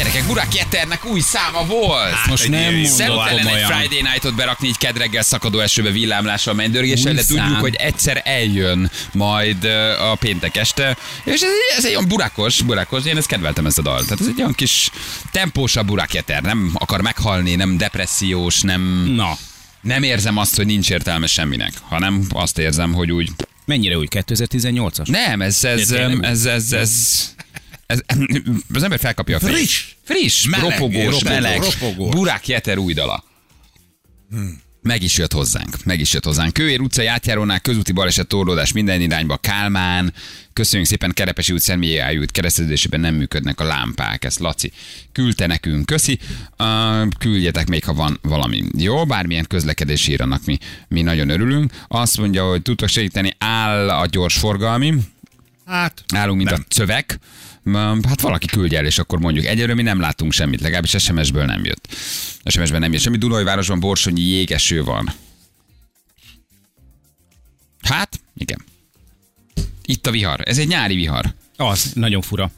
[0.00, 2.12] Gyerekek, Burák Jetternek új száma volt.
[2.12, 3.62] Hát, Most nem mondod Szemtelen egy.
[3.62, 9.64] Friday Night-ot berakni így kedreggel szakadó esőbe villámlással, mennydörgéssel, de tudjuk, hogy egyszer eljön majd
[10.00, 13.82] a péntek este, és ez, ez egy olyan burákos, burákos, én ezt kedveltem ezt a
[13.82, 14.04] dalt.
[14.04, 14.90] Tehát ez egy olyan kis
[15.30, 19.38] tempósabb Burák Jetter, nem akar meghalni, nem depressziós, nem, Na,
[19.80, 23.30] nem érzem azt, hogy nincs értelme semminek, hanem azt érzem, hogy úgy
[23.64, 24.06] mennyire új?
[24.10, 25.06] 2018-as?
[25.06, 27.34] nem, ez, ez, tényleg ez, ez, ez,
[27.90, 28.00] ez,
[28.74, 29.56] az ember felkapja a fejét.
[29.56, 29.94] Friss.
[30.02, 32.14] Friss, Meleg, ropogós, meleg, ropogós.
[32.14, 33.24] Burák Jeter új dala.
[34.82, 36.52] Meg is jött hozzánk, meg is jött hozzánk.
[36.52, 39.36] Kőér utcai átjárónál közúti baleset torlódás minden irányba.
[39.36, 40.12] Kálmán,
[40.52, 44.24] köszönjük szépen, Kerepesi út, Szentmihály út kereszteződésében nem működnek a lámpák.
[44.24, 44.72] Ezt Laci
[45.12, 46.18] küldte nekünk, köszi.
[46.58, 48.62] Uh, küldjetek még, ha van valami.
[48.76, 51.72] Jó, bármilyen közlekedés írnak, mi, mi nagyon örülünk.
[51.88, 54.94] Azt mondja, hogy tudtok segíteni, áll a gyors forgalmi.
[55.70, 56.64] Hát, Állunk, mint nem.
[56.68, 57.18] a cövek.
[57.62, 59.44] Ma, Hát valaki küldje el, és akkor mondjuk.
[59.44, 61.88] Egyelőre mi nem látunk semmit, legalábbis SMS-ből nem jött.
[62.44, 63.16] SMS-ben nem jött semmi.
[63.18, 65.12] Dunajvárosban borsonyi jégeső van.
[67.82, 68.64] Hát, igen.
[69.84, 70.40] Itt a vihar.
[70.44, 71.34] Ez egy nyári vihar.
[71.56, 72.50] Az, nagyon fura.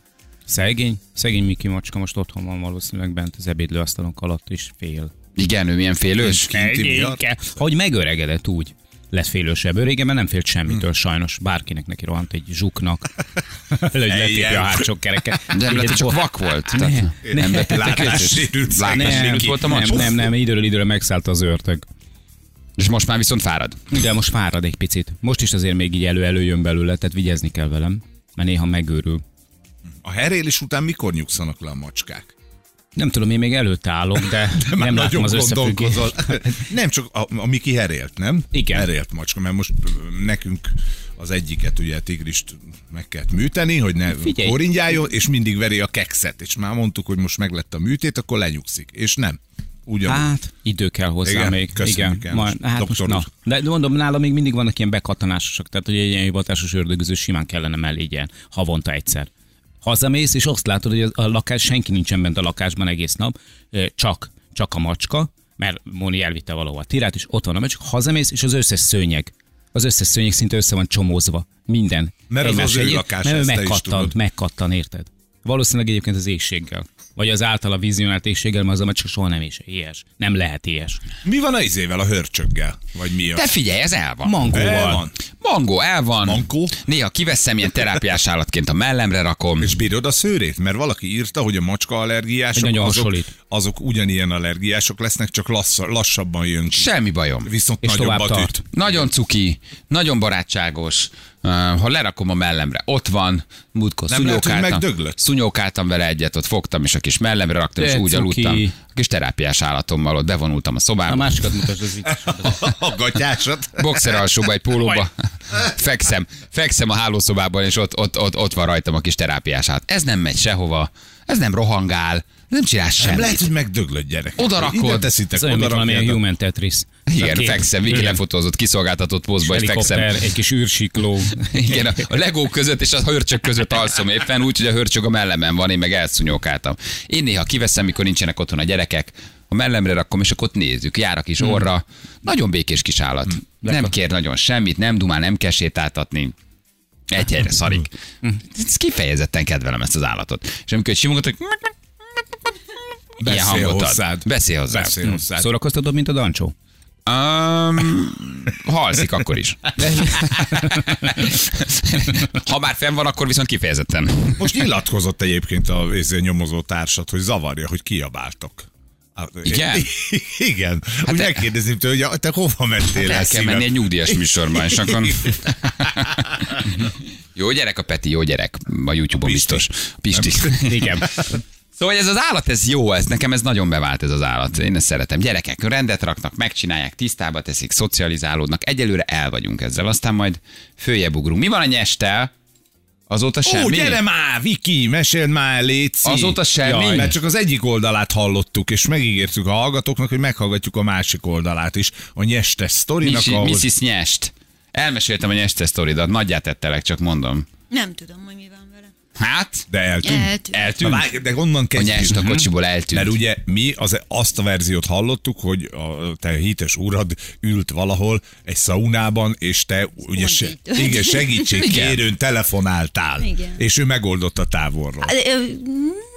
[0.45, 5.13] Szegény, szegény Miki macska most otthon van valószínűleg bent az ebédlőasztalon alatt is fél.
[5.35, 6.49] Igen, ő milyen félős.
[7.57, 8.75] Hogy megöregedett úgy.
[9.13, 9.77] Lett félősebb.
[9.77, 10.97] Ő régen nem félt semmitől Hm.
[10.97, 11.39] sajnos.
[11.43, 13.15] Bárkinek neki rohant egy zsuknak.
[13.81, 15.41] hogy letépje a hátsó kereket.
[15.47, 16.73] De nem hogy csak vak volt.
[17.33, 21.85] Nem Látássérült Nem, Látássérült volt a nem, nem, nem, időről időre megszállta az ördög.
[22.75, 23.73] És most már viszont fárad.
[24.03, 25.13] De most fárad egy picit.
[25.21, 28.03] Most is azért még így elő-elő jön belőle, tehát vigyázni kell velem,
[28.35, 29.21] mert néha megőrül.
[30.03, 32.32] A herélés után mikor nyugszanak le a macskák?
[32.93, 36.15] Nem tudom, én még előtte állok, de, De nem látom az összefüggést.
[36.75, 38.45] Nem csak a, a Miki herélt, nem?
[38.51, 38.79] Igen.
[38.79, 39.73] Herélt macska, mert most
[40.25, 40.69] nekünk
[41.17, 42.57] az egyiket, ugye tigrist
[42.93, 44.49] meg kellett műteni, hogy ne Figyelj.
[44.49, 46.41] koringyáljon, és mindig veri a kekszet.
[46.41, 48.89] És már mondtuk, hogy most meglett a műtét, akkor lenyugszik.
[48.93, 49.41] És nem.
[49.85, 50.17] Ugyanúgy.
[50.19, 51.73] Hát, idő kell hozzá Igen, még.
[51.73, 53.17] köszönjük, Igen, majd, hát most Doktor na.
[53.17, 53.25] úr.
[53.45, 57.47] De mondom, nála még mindig vannak ilyen bekattanásosok, tehát hogy egy ilyen hivatásos ördögöző simán
[57.47, 59.29] kellene mellé ilyen havonta egyszer.
[59.83, 63.39] Hazamész, és azt látod, hogy a lakás, senki nincsen bent a lakásban egész nap,
[63.95, 68.31] csak, csak a macska, mert Móni elvitte valahova tirát, és ott van a macska, hazamész,
[68.31, 69.33] és az összes szőnyeg,
[69.73, 71.47] az összes szőnyeg szinte össze van csomózva.
[71.67, 72.13] Minden.
[72.29, 75.07] Mert az Egymás az ő egyéb- lakás, Mert ő megkattant, megkattan, érted?
[75.43, 76.85] Valószínűleg egyébként az éjséggel.
[77.15, 80.05] Vagy az általa vizionált éjséggel, mert az a macska soha nem is ilyes.
[80.17, 80.99] Nem lehet ilyes.
[81.25, 82.79] Mi van a izével, a hörcsöggel?
[82.93, 83.37] Vagy mi a...
[83.37, 84.27] De figyelj, ez el van.
[84.27, 84.93] El Mangóval.
[84.93, 85.11] van.
[85.39, 86.27] Mangó el van.
[86.27, 86.69] Mankó?
[86.85, 89.63] Néha kiveszem ilyen terápiás állatként a mellemre rakom.
[89.63, 90.59] És bírod a szőrét?
[90.59, 93.27] Mert valaki írta, hogy a macska allergiások Nagyon azok, hasonlít.
[93.49, 96.77] azok ugyanilyen allergiások lesznek, csak lassz, lassabban jön ki.
[96.77, 97.47] Semmi bajom.
[97.49, 98.63] Viszont És nagyobbat üt.
[98.71, 101.09] Nagyon cuki, nagyon barátságos.
[101.43, 105.19] Ha lerakom a mellemre, ott van, múltkor Nem lehet, szunyókáltam, megdöglött?
[105.19, 108.45] szunyókáltam vele egyet, ott fogtam, és a kis mellemre raktam, és De úgy cuki.
[108.45, 108.73] aludtam.
[108.89, 111.17] A kis terápiás állatommal ott bevonultam a A szobába.
[111.17, 112.01] másikat mutasd, az.
[112.79, 113.71] A gatyásat.
[113.81, 115.11] Boxer alsóba, egy pólóba.
[115.77, 119.83] fekszem, fekszem a hálószobában, és ott, ott, ott, ott van rajtam a kis terápiás állat.
[119.87, 120.91] Ez nem megy sehova,
[121.27, 123.19] ez nem rohangál, nem csinál Nem semmit.
[123.21, 124.33] lehet, hogy megdöglött gyerek.
[124.37, 124.85] Oda rakod.
[124.85, 126.75] Ide teszitek, Ez olyan, oda mint valamilyen human Tetris.
[127.15, 129.99] Igen, fekszem, Viki lefotózott, kiszolgáltatott pózba, és fekszem.
[130.01, 131.19] Egy kis űrsikló.
[131.53, 135.05] Igen, a- a legó között és a hörcsök között alszom éppen úgy, hogy a hörcsög
[135.05, 136.75] a mellemen van, én meg elszúnyókáltam.
[137.07, 139.13] Én néha kiveszem, mikor nincsenek otthon a gyerekek,
[139.49, 141.85] a mellemre rakom, és akkor ott nézzük, jár a kis orra.
[142.21, 143.27] Nagyon békés kis állat.
[143.61, 146.31] Nem kér nagyon semmit, nem dumál, nem kell sétáltatni.
[147.13, 147.89] Egy helyre szarik.
[148.67, 150.63] Ez kifejezetten kedvelem ezt az állatot.
[150.67, 151.35] És amikor simogatok,
[153.25, 153.83] ilyen Beszél ad.
[153.83, 154.23] hozzád.
[154.27, 154.83] Beszél hozzád.
[154.83, 155.41] Beszél hozzád.
[155.41, 156.55] Szórakoztatod, mint a Dancsó?
[157.11, 158.13] Um,
[158.65, 159.59] halszik akkor is.
[162.51, 164.35] ha már fenn van, akkor viszont kifejezetten.
[164.39, 168.71] Most nyilatkozott egyébként a izé, nyomozó társat, hogy zavarja, hogy kiabáltok.
[169.15, 169.83] Hát, Igen?
[170.39, 170.83] Igen.
[170.97, 173.45] Hát úgy te- megkérdezném tőle, hogy te hova mentél el El kell szívem?
[173.45, 175.03] menni egy nyugdíjas műsorban, és akkor...
[177.35, 178.57] Jó gyerek a Peti, jó gyerek.
[178.85, 179.55] A YouTube-on Pisti.
[179.55, 179.95] biztos.
[180.01, 180.31] Pisti.
[180.79, 181.03] Igen.
[181.79, 184.59] Szóval ez az állat, ez jó, ez nekem ez nagyon bevált ez az állat.
[184.59, 185.19] Én ezt szeretem.
[185.19, 188.69] Gyerekek rendet raknak, megcsinálják, tisztába teszik, szocializálódnak.
[188.69, 190.41] Egyelőre el vagyunk ezzel, aztán majd
[190.77, 191.41] följebb ugrunk.
[191.41, 192.33] Mi van a nyestel?
[193.07, 193.65] Azóta semmi?
[193.65, 196.11] Ó, gyere már, Viki, meséld már, Léci.
[196.11, 196.85] Azóta semmi?
[196.85, 201.27] Jaj, mert csak az egyik oldalát hallottuk, és megígértük a hallgatóknak, hogy meghallgatjuk a másik
[201.27, 201.91] oldalát is.
[202.15, 203.63] A nyestes sztorinak, Mrs.
[203.63, 203.79] Mrs.
[203.79, 204.33] Nyest.
[204.73, 207.47] Elmeséltem a nyeste sztoridat, nagyját tettelek, csak mondom.
[207.69, 208.91] Nem tudom, hogy mi van vele.
[209.15, 209.67] Hát?
[209.71, 210.21] De eltűnt.
[210.21, 210.51] Eltűnt.
[210.51, 210.91] Na, Eltűnt?
[210.91, 211.97] várj, de onnan A kezdjük.
[211.97, 213.01] nyest a kocsiból eltűnt.
[213.05, 218.21] Mert ugye mi az, azt a verziót hallottuk, hogy a te hites urad ült valahol
[218.45, 223.23] egy szaunában, és te ugye se, igen, segítségkérőn telefonáltál.
[223.23, 223.55] Igen.
[223.59, 225.05] És ő megoldotta távolról.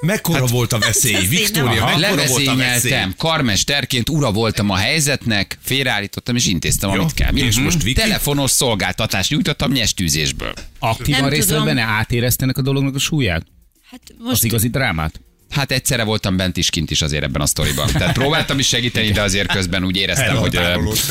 [0.01, 1.11] Hát, Mekkora volt a veszély?
[1.11, 3.03] Veszély, Viktória, mekkora volt a veszély?
[3.17, 7.35] Karmesterként ura voltam a helyzetnek, félreállítottam és intéztem, Jó, amit kell.
[7.35, 7.99] és most Viki?
[7.99, 10.53] Telefonos szolgáltatást nyújtottam nyestűzésből.
[10.79, 13.45] Aktívan részt vett benne, átéreztenek a dolognak a súlyát?
[13.89, 15.19] Hát Az most igazi drámát?
[15.55, 17.87] Hát egyszerre voltam bent is, kint is azért ebben a sztoriban.
[17.87, 20.59] Tehát próbáltam is segíteni, de azért közben úgy éreztem, hogy...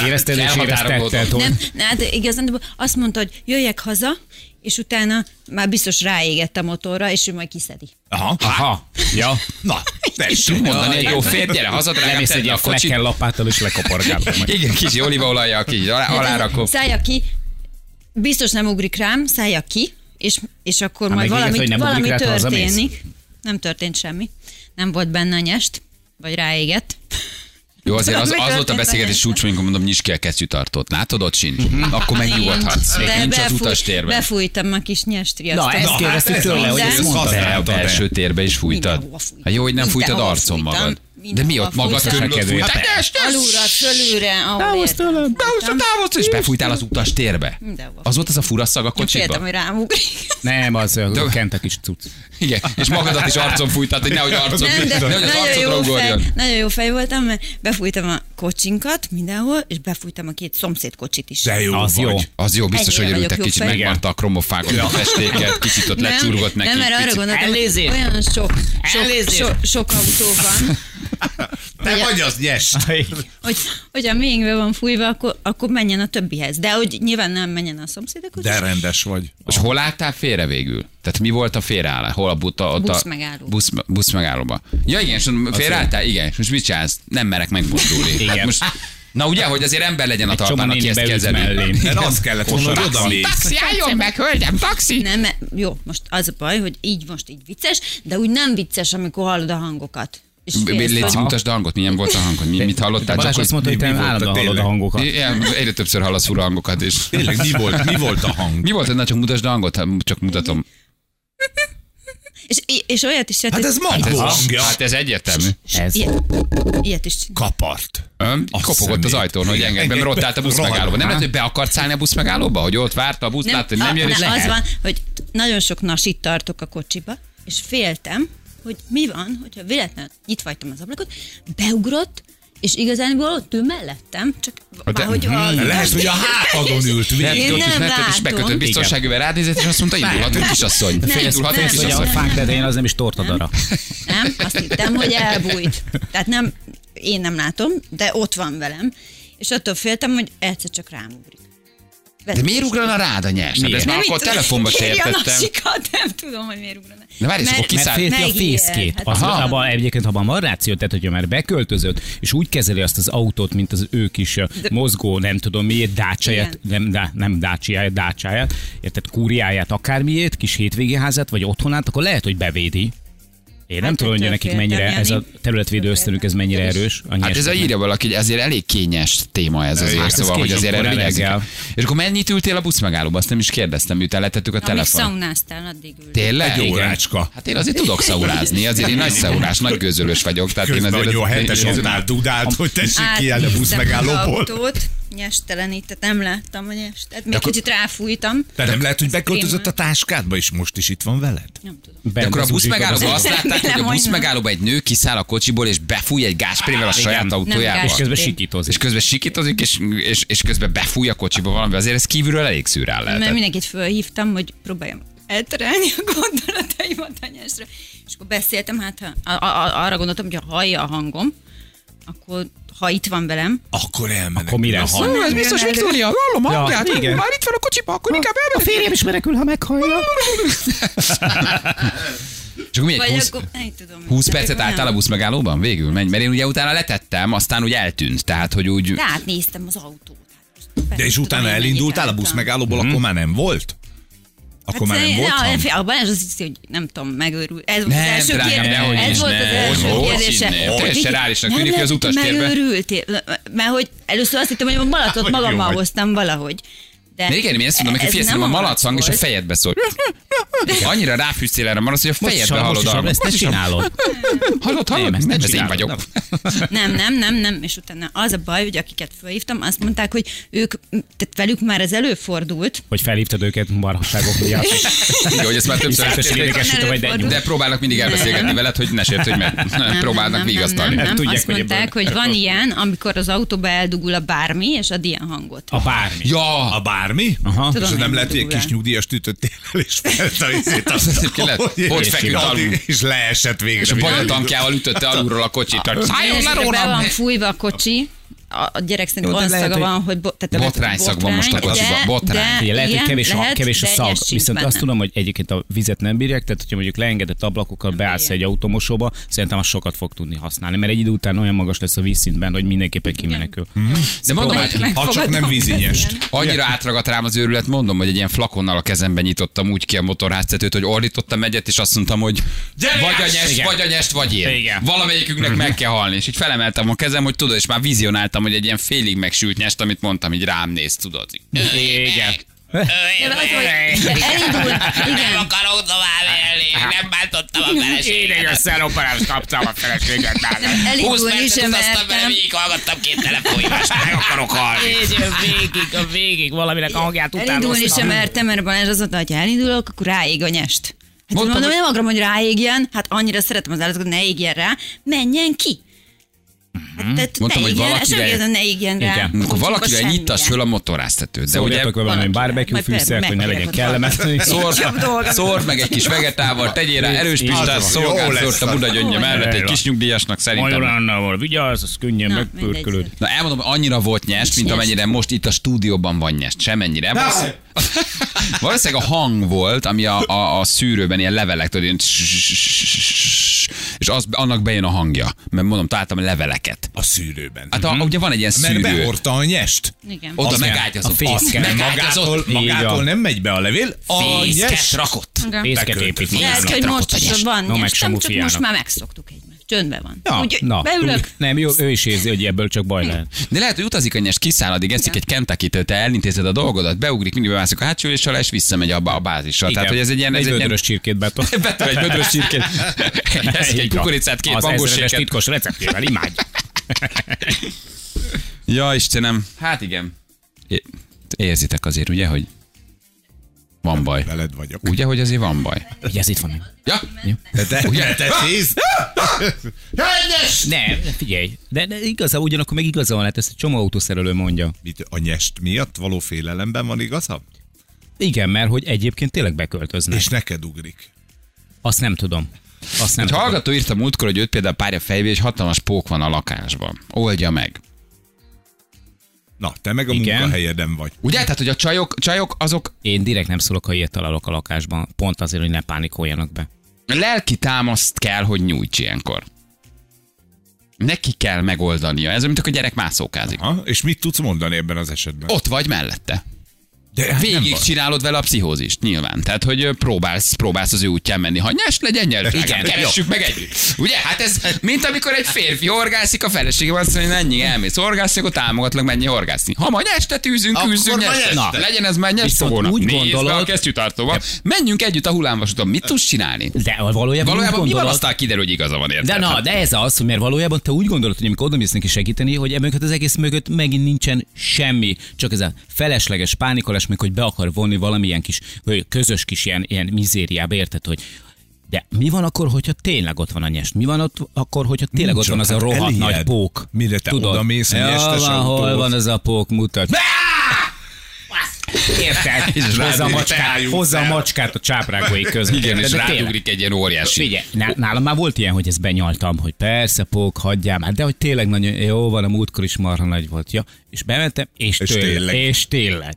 [0.05, 4.17] Érezted és éreztetted, nem, hát igazán azt mondta, hogy jöjjek haza,
[4.63, 7.89] és utána már biztos ráégett a motorra, és ő majd kiszedi.
[8.09, 8.37] Aha.
[8.41, 9.39] Aha, ja.
[9.61, 9.83] Na,
[10.29, 12.97] És tud mondani, egy jó férj, gyere haza, drágám, Lemész tedd egy a kocsit.
[12.97, 14.49] lapáttal, és lekoporgálod meg.
[14.49, 16.67] Igen, kis olívaolajjal, kis alá, alárakom.
[16.67, 17.23] Szállja ki,
[18.13, 23.05] biztos nem ugrik rám, szállja ki, és, és akkor Hát majd valami, nem valami történik.
[23.45, 24.31] Nem történt semmi.
[24.75, 25.83] Nem volt benne a nyest,
[26.17, 26.97] vagy ráégett.
[27.83, 30.91] Jó, azért az, az volt a beszélgetés csúcs, amikor mondom, nyisd ki a kesztyűtartót.
[30.91, 31.63] Látod, ott sincs.
[31.91, 32.97] Akkor megnyugodhatsz.
[32.97, 34.19] De Nincs az befúj- utastérben.
[34.19, 37.31] Befújtam a kis nyest Na, ezt hát kérdeztük ez tőle, hogy ez ezt az mondta.
[37.31, 39.09] De a belső térbe is fújtad.
[39.45, 41.01] Hát jó, hogy nem fújtad arcon magad.
[41.33, 42.19] De mi ott magad fújtam.
[42.21, 42.71] körül Kedvéért.
[42.71, 42.83] fújtad?
[43.29, 45.13] Alulra, fölülre, ahol Távozz tőlem.
[45.37, 47.57] Behúzta távozta, és befújtál az utastérbe.
[47.61, 48.01] Mindenhova.
[48.03, 50.03] Az volt az a fura szag a Én féltem, hogy rám ugrik.
[50.41, 52.03] Nem, az a kent a kis cucc.
[52.39, 55.61] Igen, és magadat is arcon fújtad, hogy nehogy arcon, Nem, de nehogy az nagyon arcodra
[55.61, 56.33] jó, fej, ugorjon.
[56.35, 61.31] nagyon jó fej voltam, mert befújtam a kocsinkat mindenhol, és befújtam a két szomszéd kocsit
[61.31, 61.43] is.
[61.43, 62.05] De jó Az vagy.
[62.05, 62.19] jó.
[62.37, 66.55] Az jó, biztos, hogy Ennyire örültek, kicsit megmarta a kromofágot, a festéket, kicsit ott lecsurgott
[66.55, 66.69] neki.
[66.69, 68.53] Nem, mert arra gondoltam, hogy olyan sok,
[69.29, 70.79] sok, sok autó van,
[71.83, 72.73] Te Vagy az nyes.
[73.43, 73.57] hogy,
[73.93, 76.59] hogy a miénkbe van fújva, akkor, akkor menjen a többihez.
[76.59, 78.45] De hogy nyilván nem menjen a szomszédokhoz.
[78.45, 79.33] De rendes vagy.
[79.47, 80.85] És hol álltál félre végül?
[81.03, 82.13] Tehát mi volt a félreállás?
[82.13, 82.73] Hol a buta?
[82.73, 83.49] Ott Busz a megállóban.
[83.49, 84.61] Busz, busz megállóba.
[84.85, 86.05] Ja igen, és félreálltál?
[86.05, 86.27] Igen.
[86.27, 87.01] És most mit csinálsz?
[87.05, 88.11] Nem merek megmozdulni.
[88.23, 88.37] Igen.
[88.37, 88.65] Hát most,
[89.13, 91.79] na ugye, hogy azért ember legyen a talpán, aki ezt kezeli.
[91.83, 93.23] Mert az kellett volna, hogy oda mész.
[93.23, 95.01] Taxi, álljon meg, hölgyem, taxi!
[95.01, 98.93] Nem, jó, most az a baj, hogy így most így vicces, de úgy nem vicces,
[98.93, 100.21] amikor hallod a hangokat.
[100.65, 102.49] Légy mutasd a hangot, milyen volt a hangod?
[102.49, 103.17] Mi, mit hallottál?
[103.17, 105.03] Balázs azt mondta, hogy mi- te állandóan hallod a hangokat.
[105.05, 107.09] Igen, egyre többször hallasz fura hangokat, és...
[107.09, 108.61] Tényleg, mi volt, mi volt a hang?
[108.63, 110.65] Mi volt, na csak mutasd a hangot, ha csak mutatom.
[112.47, 114.63] És, és olyat is Hát ez Hát Mankó ez, hangja.
[114.63, 115.49] hát ez egyértelmű.
[115.75, 115.95] Ez.
[115.95, 116.23] Ilyet,
[116.81, 117.15] ilyet is.
[117.35, 118.11] Kapart.
[118.51, 120.97] Azt kopogott az ajtón, hogy engedj be, mert ott állt a busz megállóba.
[120.97, 123.67] Nem lehet, hogy be akart szállni a busz megállóba, hogy ott várta a busz, látta,
[123.69, 125.03] hogy nem jön, és az van, hogy
[125.33, 128.29] nagyon sok nasit tartok a kocsiba, és féltem,
[128.65, 131.13] hogy mi van, hogyha véletlenül nyitva hagytam az ablakot,
[131.57, 132.23] beugrott,
[132.61, 135.51] és igazából ott ül mellettem, csak Hát de- hogy a...
[135.51, 137.57] Lehet, hogy a hátadon ült végig.
[137.57, 138.23] is nem látom.
[138.23, 140.99] bekötött biztonságűvel rád nézett, és azt mondta, indulhatunk kisasszony.
[141.01, 142.07] Nem, Indulhatunk nem, Hogy a kisasszony.
[142.07, 143.51] fák tetején az nem is tortadara.
[144.07, 145.83] Nem, azt hittem, hogy elbújt.
[146.11, 146.53] Tehát nem,
[146.93, 148.93] én nem látom, de ott van velem.
[149.39, 151.39] És attól féltem, hogy egyszer csak rám ugrik.
[152.25, 153.47] De miért ugrana rád a nyers?
[153.49, 153.77] Hát Miért?
[153.77, 155.21] ezt már Nem, akkor mit tudom, telefonba se a értettem.
[155.25, 157.01] nasikat, nem tudom, hogy miért ugrana.
[157.19, 158.95] De várj, Mert- Mert félti a fészkét.
[158.97, 162.81] Hát Az, az- abban egyébként, abban van ráció, tehát hogyha már beköltözött, és úgy kezeli
[162.81, 167.11] azt az autót, mint az ő kis de, mozgó, nem tudom miért, dácsáját, nem, dá,
[167.15, 172.91] nem dácsiáját, dácsáját, érted, kúriáját, akármiét, kis hétvégi házát, vagy otthonát, akkor lehet, hogy bevédi.
[173.75, 177.03] Én nem Hát tudom, hogy nekik mennyire ez a területvédő ösztönük, ez mennyire erős.
[177.09, 180.39] A Hát ez a írja valaki, hogy azért elég kényes téma ez azért, Hát szóval,
[180.39, 181.43] hogy azért erre vigyázzunk.
[181.75, 183.19] És akkor mennyit ültél a busz megállóba?
[183.19, 185.01] Azt nem is kérdeztem, miután letettük a Amíg telefon.
[185.01, 186.11] szaunáztál, addig ült.
[186.11, 186.59] Tényleg?
[186.59, 187.31] Egy órácska.
[187.35, 190.53] Hát én azért tudok szaunázni, azért én nagy szaunás, nagy gőzölős vagyok.
[190.53, 191.65] Tehát én Közben azért a hetes
[192.05, 193.75] dudált, hogy tessék kiállni a busz
[195.15, 197.25] Autót, nyestelenített, nem láttam a nyestet.
[197.25, 198.47] Még akkor- kicsit ráfújtam.
[198.57, 201.49] De nem lehet, hogy beköltözött a táskádba, és most is itt van veled?
[201.63, 202.01] Nem tudom.
[202.13, 204.81] De akkor a busz megállóba az- azt látták, hogy a busz hogy megállóba egy nő
[204.81, 207.85] kiszáll a kocsiból, és befúj egy gásprével a saját autójába.
[207.85, 208.73] És közben sikítozik.
[208.73, 212.67] És közben sikítozik, és, és, és közben befúj a kocsiba valami, azért ez kívülről elég
[212.67, 213.33] szűrál Mert lehetett.
[213.33, 217.67] mindenkit fölhívtam, hogy próbáljam elterelni a gondolataimat a nyesre.
[218.07, 221.35] És akkor beszéltem, hát ha, a, a, arra gondoltam, hogy ha hallja a hangom,
[222.07, 222.47] akkor
[222.79, 224.47] ha itt van velem, Akkor elmennek.
[224.47, 224.79] Akkor mire?
[224.79, 225.09] Na, Szól?
[225.09, 227.17] ha- ez biztos Viktória, hallom Ja, hangját, igen.
[227.17, 228.73] már itt van a kocsiba, akkor inkább A elmenek.
[228.75, 229.97] férjem is menekül, ha meghallja.
[232.73, 234.05] És akkor mi egy vagy 20, akkor, nem tudom.
[234.09, 235.91] 20 De percet álltál a busz megállóban végül?
[235.93, 238.25] Menj, mert én ugye utána letettem, aztán úgy eltűnt.
[238.25, 238.93] Tehát, hogy úgy...
[238.93, 240.17] De átnéztem az autót.
[240.91, 243.77] Hát De és utána elindultál a busz megállóból, akkor már nem volt?
[244.65, 245.79] Akkor már nem Hát, volt hang?
[245.79, 247.63] A Balázs azt hogy nem tudom, megőrül.
[247.65, 249.09] Ez volt az első kérdés.
[249.09, 250.49] Ez volt az első kérdése.
[250.49, 253.05] Teljesen reálisnak tűnik, hogy az lehet, utastérben- Megőrültél.
[253.53, 256.61] Mert hogy először azt hittem, hogy a Balatot magammal hoztam valahogy.
[257.17, 259.75] De De igen, én ezt mondom, hogy nem a malacang és a fejedbe szól.
[260.85, 263.07] Annyira ráfűztél erre a malac, hogy a Most fejedbe most hallod.
[263.07, 263.93] ezt most a- csinálod.
[264.61, 265.11] Hallod, hallod?
[265.11, 266.03] Nem, nem Ez én vagyok.
[266.71, 270.27] Nem, nem, nem, nem, és utána az a baj, hogy akiket felhívtam, azt mondták, hogy
[270.51, 274.65] ők, tehát velük már ez előfordult, Hogy felhívtad őket marhasságok miatt.
[275.31, 279.65] Igen, hogy ezt már többször vagy, de próbálnak mindig elbeszélgetni veled, hogy ne sértődj meg.
[279.71, 280.95] nem, Próbálnak nem, vigasztalni.
[280.95, 281.15] Nem.
[281.15, 285.05] Tudják, Azt hogy mondták, hogy van ilyen, amikor az autóba eldugul a bármi, és ad
[285.05, 285.63] ilyen hangot.
[285.71, 286.25] A bármi.
[286.25, 287.03] Ja, A bármi?
[287.43, 287.73] Aha.
[287.73, 290.99] Tudom, És nem lehet, hogy egy kis nyugdíjas el, és felte a
[291.45, 292.73] lehet, ott feküdt alul.
[292.87, 293.81] És leesett végre.
[293.81, 295.81] és a bajatankjával ütötte alulról a kocsit.
[295.85, 298.09] Szálljon le be van fújva a kocsi,
[298.55, 301.53] a, a gyerek szerint olyan lehet, szaga van, hogy bo- tehát Botrány szag van most
[301.53, 301.61] a
[302.07, 304.67] botrány, Figyelj, lehet, hogy kevés, a, lehet, kevés a szag, viszont benne.
[304.67, 308.43] azt tudom, hogy egyébként a vizet nem bírják, tehát hogyha mondjuk leengedett ablakokkal beállsz egy
[308.43, 312.01] automosóba, szerintem az sokat fog tudni használni, mert egy idő után olyan magas lesz a
[312.01, 313.67] vízszintben, hogy mindenképpen kimenekül.
[314.27, 314.57] De mondom,
[314.95, 316.17] Ha csak nem vízinyest.
[316.31, 319.97] annyira átragadt rám az őrület, mondom, hogy egy ilyen flakonnal a kezemben nyitottam úgy ki
[319.97, 322.43] a motorháztetőt, hogy ordítottam egyet, és azt mondtam, hogy
[323.01, 323.65] vagy a nyest, Igen.
[323.67, 324.49] vagy a nyest, vagy én.
[324.83, 326.17] Valamelyikünknek meg kell halni.
[326.17, 329.57] És így felemeltem a kezem, hogy tudod, és már vizionáltam, hogy egy ilyen félig megsült
[329.57, 331.29] nyest, amit mondtam, így rám néz, tudod.
[331.53, 332.35] Igen.
[332.73, 334.71] De az, hogy- elindul,
[335.07, 335.37] igen.
[335.37, 338.39] akarok tovább élni, nem bántottam a feleséget.
[338.39, 340.87] Én egy szeloparást kaptam a feleséget nálam.
[340.87, 342.29] Elindulni 20 percet sem utaztam vele, mertem.
[342.29, 344.89] végig hallgattam két telefonhívást, meg akarok halni.
[344.89, 347.99] Így végig, a végig valaminek a hangját Elindulni utánoztam.
[347.99, 350.81] sem mertem, mert Balázs az mondta, hogy ha elindulok, akkor ráég a nyest.
[350.87, 350.97] Hát
[351.37, 354.77] Mondtam, mondom, hogy- nem akarom, hogy ráégjen, hát annyira szeretem az állatokat, ne égjen rá,
[355.05, 355.79] menjen ki.
[356.97, 359.13] Hát, tehát Mondtam, ne hogy égjen rá, valakivel- semmi, ne égjen rá.
[359.15, 359.47] Igen.
[359.49, 360.11] Akkor semmilyen.
[360.11, 361.51] nyittass föl a motorháztetőt.
[361.51, 364.39] De ugye Szóljatok valami barbecue fűszert, hogy ne legyen kellemetlen.
[365.31, 368.73] Szórd meg egy kis vegetával, tegyél rá erős pistát, szolgál, szórt a.
[368.73, 370.83] Buda gyöngye mellett, egy kis nyugdíjasnak szerintem.
[370.83, 373.07] annával vigyázz, az könnyen megpörkölöd.
[373.19, 376.61] Na elmondom, annyira volt nyest, mint amennyire most itt a stúdióban van nyest.
[376.61, 377.13] Semennyire.
[378.61, 381.99] Valószínűleg- a hang volt, ami a, a, a szűrőben ilyen levelek, tudod, ilyen
[383.99, 385.29] és az, annak bejön a hangja.
[385.51, 386.84] Mert mondom, találtam leveleket.
[386.93, 387.69] A szűrőben.
[387.71, 388.97] Hát a, ugye van egy ilyen Mert szűrő.
[388.97, 389.95] behordta a nyest.
[390.09, 390.33] Igen.
[390.35, 391.13] Oda Az megágyazott.
[391.13, 391.61] a fészke.
[391.61, 395.39] Azt Magától, magától nem megy be a levél, a Fészket nyest rakott.
[395.63, 396.29] Fészket épít.
[396.29, 397.43] Fészket hogy rakott most nyest.
[397.43, 399.54] van nyestem, csak most már megszoktuk egymást.
[399.67, 400.21] Csöndben van.
[400.25, 403.27] Ja, Úgy, na, beülök, nem, jó, ő is érzi, hogy ebből csak baj lehet.
[403.49, 406.99] De lehet, hogy utazik a nyest, kiszáll, addig eszik egy kentucky te elintézed a dolgodat,
[406.99, 409.71] beugrik, mindig bemászik a hátsó ülésre, és visszamegy abba a bázisra.
[409.71, 410.35] Tehát, hogy ez egy ilyen...
[410.35, 411.47] Ez egy egy ilyen vödörös csirkét beton.
[411.63, 412.65] Betől egy vödrös csirkét.
[413.45, 416.35] Eszik egy kukoricát, két Az titkos receptjével, imádj.
[418.65, 419.47] Ja, Istenem.
[419.61, 420.15] Hát igen.
[420.69, 420.85] É-
[421.37, 422.47] Érzitek azért, ugye, hogy
[423.85, 424.25] van baj.
[424.25, 424.83] Veled vagyok.
[424.83, 425.87] Ugye, hogy azért van baj.
[426.03, 426.63] Ugye ez itt van még.
[426.85, 427.01] Ja?
[427.53, 428.15] De te, Ugye?
[428.15, 428.75] te tész?
[430.69, 431.59] Nem, figyelj.
[431.69, 434.71] De, de igaza, ugyanakkor meg igaza van, hát ezt egy csomó autószerelő mondja.
[434.83, 437.43] Mit, a nyest miatt való félelemben van igaza?
[438.17, 440.19] Igen, mert hogy egyébként tényleg beköltöznek.
[440.19, 441.11] És neked ugrik.
[441.81, 442.49] Azt nem tudom.
[443.01, 443.41] Azt nem Egy tudom.
[443.41, 447.01] hallgató írta múltkor, hogy őt például párja fejvé, és hatalmas pók van a lakásban.
[447.11, 447.81] Oldja meg.
[449.65, 450.39] Na, te meg a Igen.
[450.39, 451.13] munkahelyeden vagy.
[451.21, 451.41] Ugye?
[451.41, 455.09] Tehát, hogy a csajok, csajok azok Én direkt nem szólok, ha ilyet találok a lakásban.
[455.17, 456.69] Pont azért, hogy ne pánikoljanak be.
[457.07, 459.43] lelki támaszt kell, hogy nyújts ilyenkor.
[460.97, 462.31] Neki kell megoldania.
[462.31, 463.61] Ez olyan, mint a gyerek mászókázik.
[463.61, 463.83] Ha?
[463.85, 465.49] És mit tudsz mondani ebben az esetben?
[465.51, 466.45] Ott vagy mellette.
[467.15, 469.41] De hát Végig csinálod vele a pszichózist, nyilván.
[469.43, 471.59] Tehát, hogy próbálsz, próbálsz az ő útján menni.
[471.59, 472.55] Ha nyers legyen, nyers.
[472.55, 473.75] Igen, keressük meg együtt.
[473.99, 474.17] Ugye?
[474.17, 478.53] Hát ez, mint amikor egy férfi horgászik, a felesége azt mondja, mennyi elmész horgászni, akkor
[478.53, 479.75] támogatlak, menni horgászni.
[479.79, 481.77] Ha ma nyestet űzünk, Akkor űzzünk nyestet.
[481.81, 482.93] Legyen ez már Viszont fogónak.
[482.93, 484.39] úgy Nézd be gondolod- a kesztyűtartóba.
[484.63, 485.89] Menjünk együtt a hullámvasúton.
[485.89, 486.71] Mit tudsz csinálni?
[486.75, 489.27] De valójában, Valójában mi van, aztán kiderül, hogy igaza van érted?
[489.27, 492.09] De na, de ez az, mert valójában te úgy gondolod, hogy amikor oda mész neki
[492.09, 497.21] segíteni, hogy emögött az egész mögött megint nincsen semmi, csak ez a felesleges pánikolás, meg
[497.21, 501.19] hogy be akar vonni valamilyen kis, vagy közös kis ilyen, ilyen mizériába, érted, hogy
[501.91, 503.95] de mi van akkor, hogyha tényleg ott van a nyest?
[503.95, 506.19] Mi van ott akkor, hogyha tényleg Nincs ott van az a hát rohadt elijed.
[506.19, 506.87] nagy pók?
[506.91, 510.09] Mire te odamész a ja, nyestes van, hol van ez a pók, mutat.
[512.21, 512.77] Érted?
[512.77, 515.77] És Hozza a, macskát, hozza a macskát a csáprágói között.
[515.77, 517.41] Igen, és rádugrik egy ilyen óriási.
[517.41, 521.23] Figyelj, ná- nálam már volt ilyen, hogy ezt benyaltam, hogy persze, pók, hagyjál már, de
[521.25, 523.73] hogy tényleg nagyon jó van, a múltkor is marha nagy volt.
[523.73, 525.55] Ja, és bementem, és, És tényleg, tényleg.
[525.55, 526.35] és tényleg.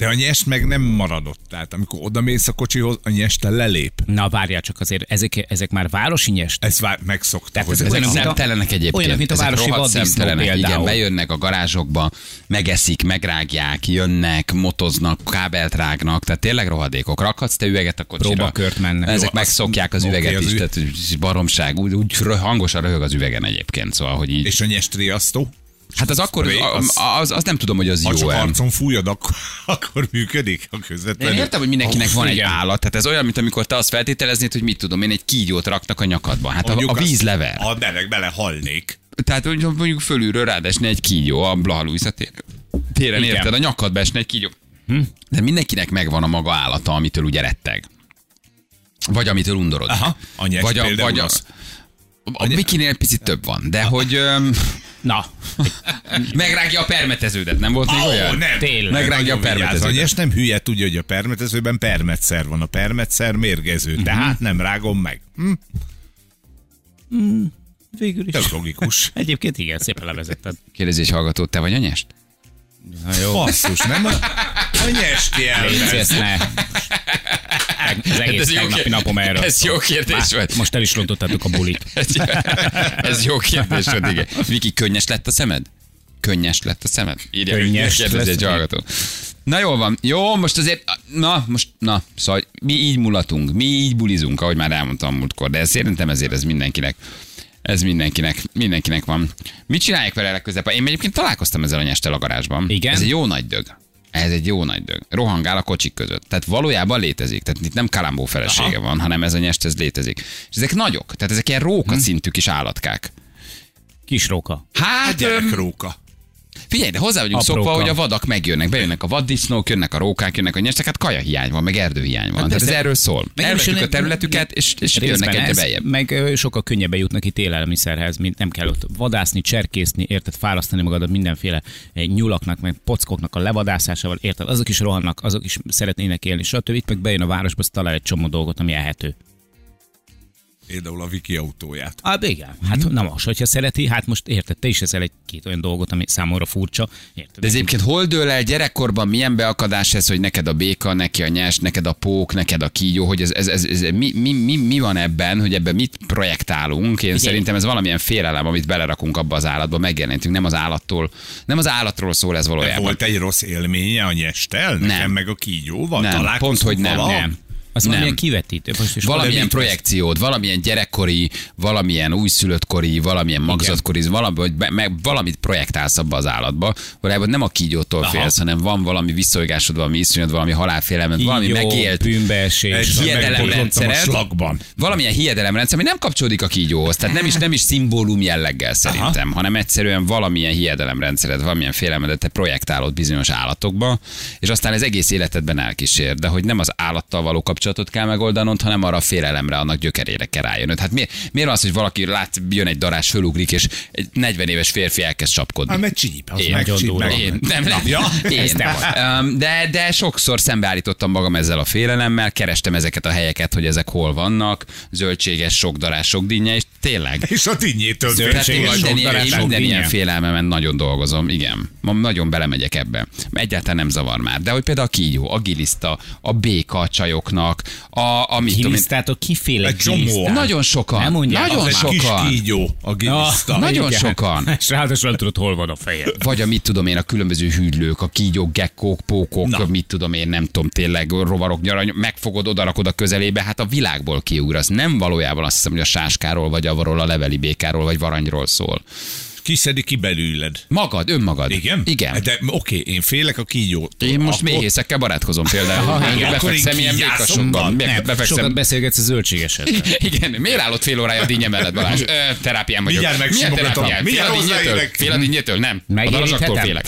[0.00, 1.40] De a nyest meg nem maradott.
[1.48, 3.92] Tehát amikor odamész a kocsihoz, a nyeste lelép.
[4.06, 6.64] Na várjál csak azért, ezek, ezek már városi nyest.
[6.64, 8.94] Ezt vár, megszokta, Tehát hogy ezek ez Ezek szemtelenek egyébként.
[8.96, 10.56] olyanok, mint a Ezek városi szemtelenek.
[10.56, 12.10] Igen, bejönnek a garázsokba,
[12.46, 17.20] megeszik, megrágják, jönnek, motoznak, kábelt rágnak, tehát tényleg rohadékok.
[17.20, 18.34] Rakhatsz te üveget a kocsira.
[18.34, 19.08] Próbakört mennek.
[19.08, 23.12] Ezek Jó, megszokják az üveget az is, ü- tehát baromság, úgy, úgy hangosan röhög az
[23.12, 24.46] üvegen egyébként, szóval, hogy így.
[24.46, 25.48] És a nyest riasztó?
[25.96, 28.40] Hát az akkor, az, az, az nem tudom, hogy az Ha csak jó-e.
[28.40, 29.30] arcon fújod, akkor,
[29.64, 31.34] akkor működik a közvetlenül.
[31.34, 34.52] én értem, hogy mindenkinek van egy állat, tehát ez olyan, mint amikor te azt feltételeznéd,
[34.52, 36.48] hogy mit tudom én, egy kígyót raknak a nyakadba.
[36.48, 37.56] Hát a, Mondjuk a víz lever.
[37.60, 38.98] A bele, bele halnék.
[39.24, 41.84] Tehát mondjuk fölülről rád esne egy kígyó a Blaha
[42.92, 43.22] téren.
[43.22, 43.34] Igen.
[43.34, 44.48] érted, a nyakadba esne egy kígyó.
[44.86, 45.00] Hm?
[45.28, 47.84] De mindenkinek megvan a maga állata, amitől ugye retteg.
[49.06, 49.92] Vagy amitől undorodik.
[49.92, 51.44] Aha, a vagy a, vagy a, az.
[52.32, 54.52] a Mikinél egy picit több van, de hogy öm,
[55.00, 55.24] Na,
[56.34, 58.38] megrágja a permeteződet, nem volt még Ó, olyan?
[58.38, 58.58] nem.
[58.58, 58.92] Tényleg.
[58.92, 59.88] Megrágja a permeteződet.
[59.88, 62.62] Anyes nem hülye, tudja, hogy a permetezőben permetszer van.
[62.62, 64.02] A permetszer mérgező, Mhm.
[64.02, 65.20] tehát nem rágom meg.
[65.36, 65.52] Hm?
[67.98, 68.32] végül is.
[68.32, 69.10] Tök logikus.
[69.14, 70.54] Egyébként igen, szépen levezetted.
[70.72, 72.06] Kérdezés hallgató, te vagy a nyest?
[73.04, 73.32] Na jó.
[73.32, 74.04] Basszus, nem?
[74.04, 74.10] A,
[74.72, 75.42] a nyesti
[76.18, 76.36] ne.
[78.04, 79.42] Az egész ez jó tegnapi kér- napom erről.
[79.42, 80.56] ez jó kérdés Már volt.
[80.56, 81.84] Most el is rontottátok a bulit.
[81.94, 82.06] Ez,
[82.96, 84.26] ez jó kérdés volt, igen.
[84.46, 85.62] Viki, könnyes lett a szemed?
[86.20, 87.18] Könnyes lett a szemed?
[87.30, 88.36] Írja, Könnyes kérdezi lesz.
[88.36, 88.84] egy hallgató.
[89.44, 89.98] Na jól van.
[90.02, 90.82] Jó, most azért,
[91.14, 95.58] na, most, na, szóval mi így mulatunk, mi így bulizunk, ahogy már elmondtam múltkor, de
[95.58, 96.96] ez szerintem ezért ez mindenkinek.
[97.62, 99.30] Ez mindenkinek, mindenkinek van.
[99.66, 100.68] Mit csinálják vele legközelebb?
[100.72, 102.70] Én egyébként találkoztam ezzel a nyestel a garázsban.
[102.70, 102.92] Igen?
[102.94, 103.66] Ez egy jó nagy dög.
[104.10, 105.00] Ez egy jó nagy dög.
[105.08, 106.22] Rohangál a kocsik között.
[106.28, 107.42] Tehát valójában létezik.
[107.42, 108.86] Tehát itt nem kalambó felesége Aha.
[108.86, 110.18] van, hanem ez a nyest, ez létezik.
[110.50, 111.14] És ezek nagyok.
[111.16, 111.98] Tehát ezek ilyen róka Hm.
[112.00, 113.12] szintű kis állatkák.
[114.04, 114.66] Kis róka.
[114.72, 115.94] Hát, öm, Gyerekróka.
[116.70, 117.62] Figyelj, de hozzá vagyunk Apróka.
[117.62, 118.68] szokva, hogy a vadak megjönnek.
[118.68, 122.30] Bejönnek a vaddisznók, jönnek a rókák, jönnek a nyestek, hát kaja hiány van, meg erdőhiány
[122.30, 122.42] van.
[122.42, 122.76] Hát ez persze.
[122.76, 123.24] erről szól.
[123.34, 125.84] Elvetjük a területüket, és, és jönnek egyre ez, beljebb.
[125.84, 131.08] Meg sokkal könnyebben jutnak itt élelmiszerhez, mint nem kell ott vadászni, cserkészni, érted, fárasztani magadat
[131.08, 131.62] mindenféle
[131.92, 136.74] eh, nyulaknak, meg pockoknak a levadászásával, érted, azok is rohannak, azok is szeretnének élni, stb.
[136.74, 139.16] Itt meg bejön a városba, talál egy csomó dolgot, ami ehető.
[140.70, 141.94] Például a Viki autóját.
[142.02, 145.60] Hát igen, hát na most, hogyha szereti, hát most érted, te is eszel egy-két olyan
[145.60, 147.38] dolgot, ami számomra furcsa, érted?
[147.40, 151.22] De ez egyébként hol dől el gyerekkorban, milyen beakadás ez, hogy neked a béka, neki
[151.22, 154.32] a nyers, neked a pók, neked a kígyó, hogy ez, ez, ez, ez mi, mi,
[154.32, 157.02] mi, mi, van ebben, hogy ebben mit projektálunk?
[157.02, 161.10] Én szerintem ez valamilyen félelem, amit belerakunk abba az állatba, megjelenítünk, nem az állattól,
[161.44, 162.82] nem az állatról szól ez De valójában.
[162.82, 164.72] volt egy rossz élménye a nyestel?
[164.72, 165.10] Nekem Nem.
[165.10, 166.00] meg a kígyóval?
[166.00, 167.38] Nem, pont, hogy nem, nem.
[167.72, 167.90] Az Nem.
[167.92, 168.72] valamilyen kivetítő.
[168.78, 174.92] Most is Valamilyen valami- projekciód, valamilyen gyerekkori, valamilyen újszülöttkori, valamilyen magzatkori, valami, hogy be, meg
[175.02, 176.74] valamit projektálsz abba az állatba.
[177.00, 178.10] Valójában nem a kígyótól Aha.
[178.10, 182.98] félsz, hanem van valami visszolygásod, valami iszonyod, valami halálfélelmed, valami Kígyó, megélt bűnbeesés.
[182.98, 184.08] Hiedelemrendszered.
[184.76, 186.96] valamilyen hiedelemrendszer, ami nem kapcsolódik a kígyóhoz.
[186.96, 189.34] Tehát nem is, nem is szimbólum jelleggel szerintem, Aha.
[189.34, 193.98] hanem egyszerűen valamilyen hiedelemrendszered, valamilyen félelmedet te projektálod bizonyos állatokba,
[194.38, 196.14] és aztán ez egész életedben elkísér.
[196.14, 200.24] De hogy nem az állattal való kapcsolatot kell megoldanod, hanem arra a félelemre, annak gyökerére
[200.24, 200.78] kell rájönnöd.
[200.78, 204.48] Hát miért, miért van az, hogy valaki lát, jön egy darás, fölugrik, és egy 40
[204.48, 205.72] éves férfi elkezd csapkodni?
[205.72, 206.30] Hát meg csíp.
[206.32, 206.50] Az Én.
[206.50, 207.10] Nagyon durva.
[207.10, 208.56] Én, nem, nem, Ja, én.
[209.38, 214.14] De, de sokszor szembeállítottam magam ezzel a félelemmel, kerestem ezeket a helyeket, hogy ezek hol
[214.14, 217.24] vannak, zöldséges, sok darás, sok dinnye, és tényleg.
[217.28, 220.76] És a dinnyétől én Zöldséges, minden, sok ilyen, darás, én minden sok ilyen félelmemen nagyon
[220.76, 221.70] dolgozom, igen.
[221.80, 223.06] Ma nagyon belemegyek ebbe.
[223.32, 224.40] Egyáltalán nem zavar már.
[224.40, 227.49] De hogy például a kígyó, a giliszta, a béka a csajoknak,
[227.90, 230.28] a, a mit tudom én, Gilisztátok kiféle Egy csomó.
[230.28, 231.46] nagyon sokan, Nem mondják.
[231.46, 232.28] nagyon Az egy kis sokan.
[232.28, 233.54] kígyó, a giliszta.
[233.54, 233.98] Ah, Nagyon igen.
[233.98, 234.48] sokan.
[234.60, 236.14] És ráadásul nem tudod, hol van a fejed.
[236.24, 239.66] Vagy a mit tudom én, a különböző hűdlők, a kígyók, gekkók, pókok, Na.
[239.66, 244.22] mit tudom én, nem tudom, tényleg rovarok, nyarany, megfogod, odarakod a közelébe, hát a világból
[244.22, 244.68] kiugrasz.
[244.68, 248.82] Nem valójában azt hiszem, hogy a sáskáról, vagy avarról, a leveli békáról, vagy varanyról szól.
[249.42, 250.56] Kiszedi ki belőled.
[250.68, 251.50] Magad, önmagad.
[251.50, 251.82] Igen?
[251.84, 252.22] Igen.
[252.22, 254.08] De oké, én félek a kígyótól.
[254.08, 256.00] Én most Akkor- méhészekkel barátkozom például.
[256.02, 256.18] igen.
[256.18, 257.76] Én Akkor én befekszem ilyen békasokban.
[257.76, 258.26] Befekszem.
[258.26, 259.80] sokat beszélgetsz a zöldségesedről.
[259.98, 262.00] Igen, miért állott fél órája a dinnye mellett, Balázs?
[262.00, 262.04] Ö,
[262.42, 263.00] terápián vagyok.
[263.02, 263.84] Mindjárt Milyen megsimogatom.
[263.84, 264.04] terápián?
[264.04, 264.56] Fél a Mindjárt dinnyétől?
[264.72, 264.94] hozzáérek.
[264.96, 265.58] Fél a dinnyétől?
[265.58, 265.82] Nem.
[265.96, 266.84] A darazsaktól félek.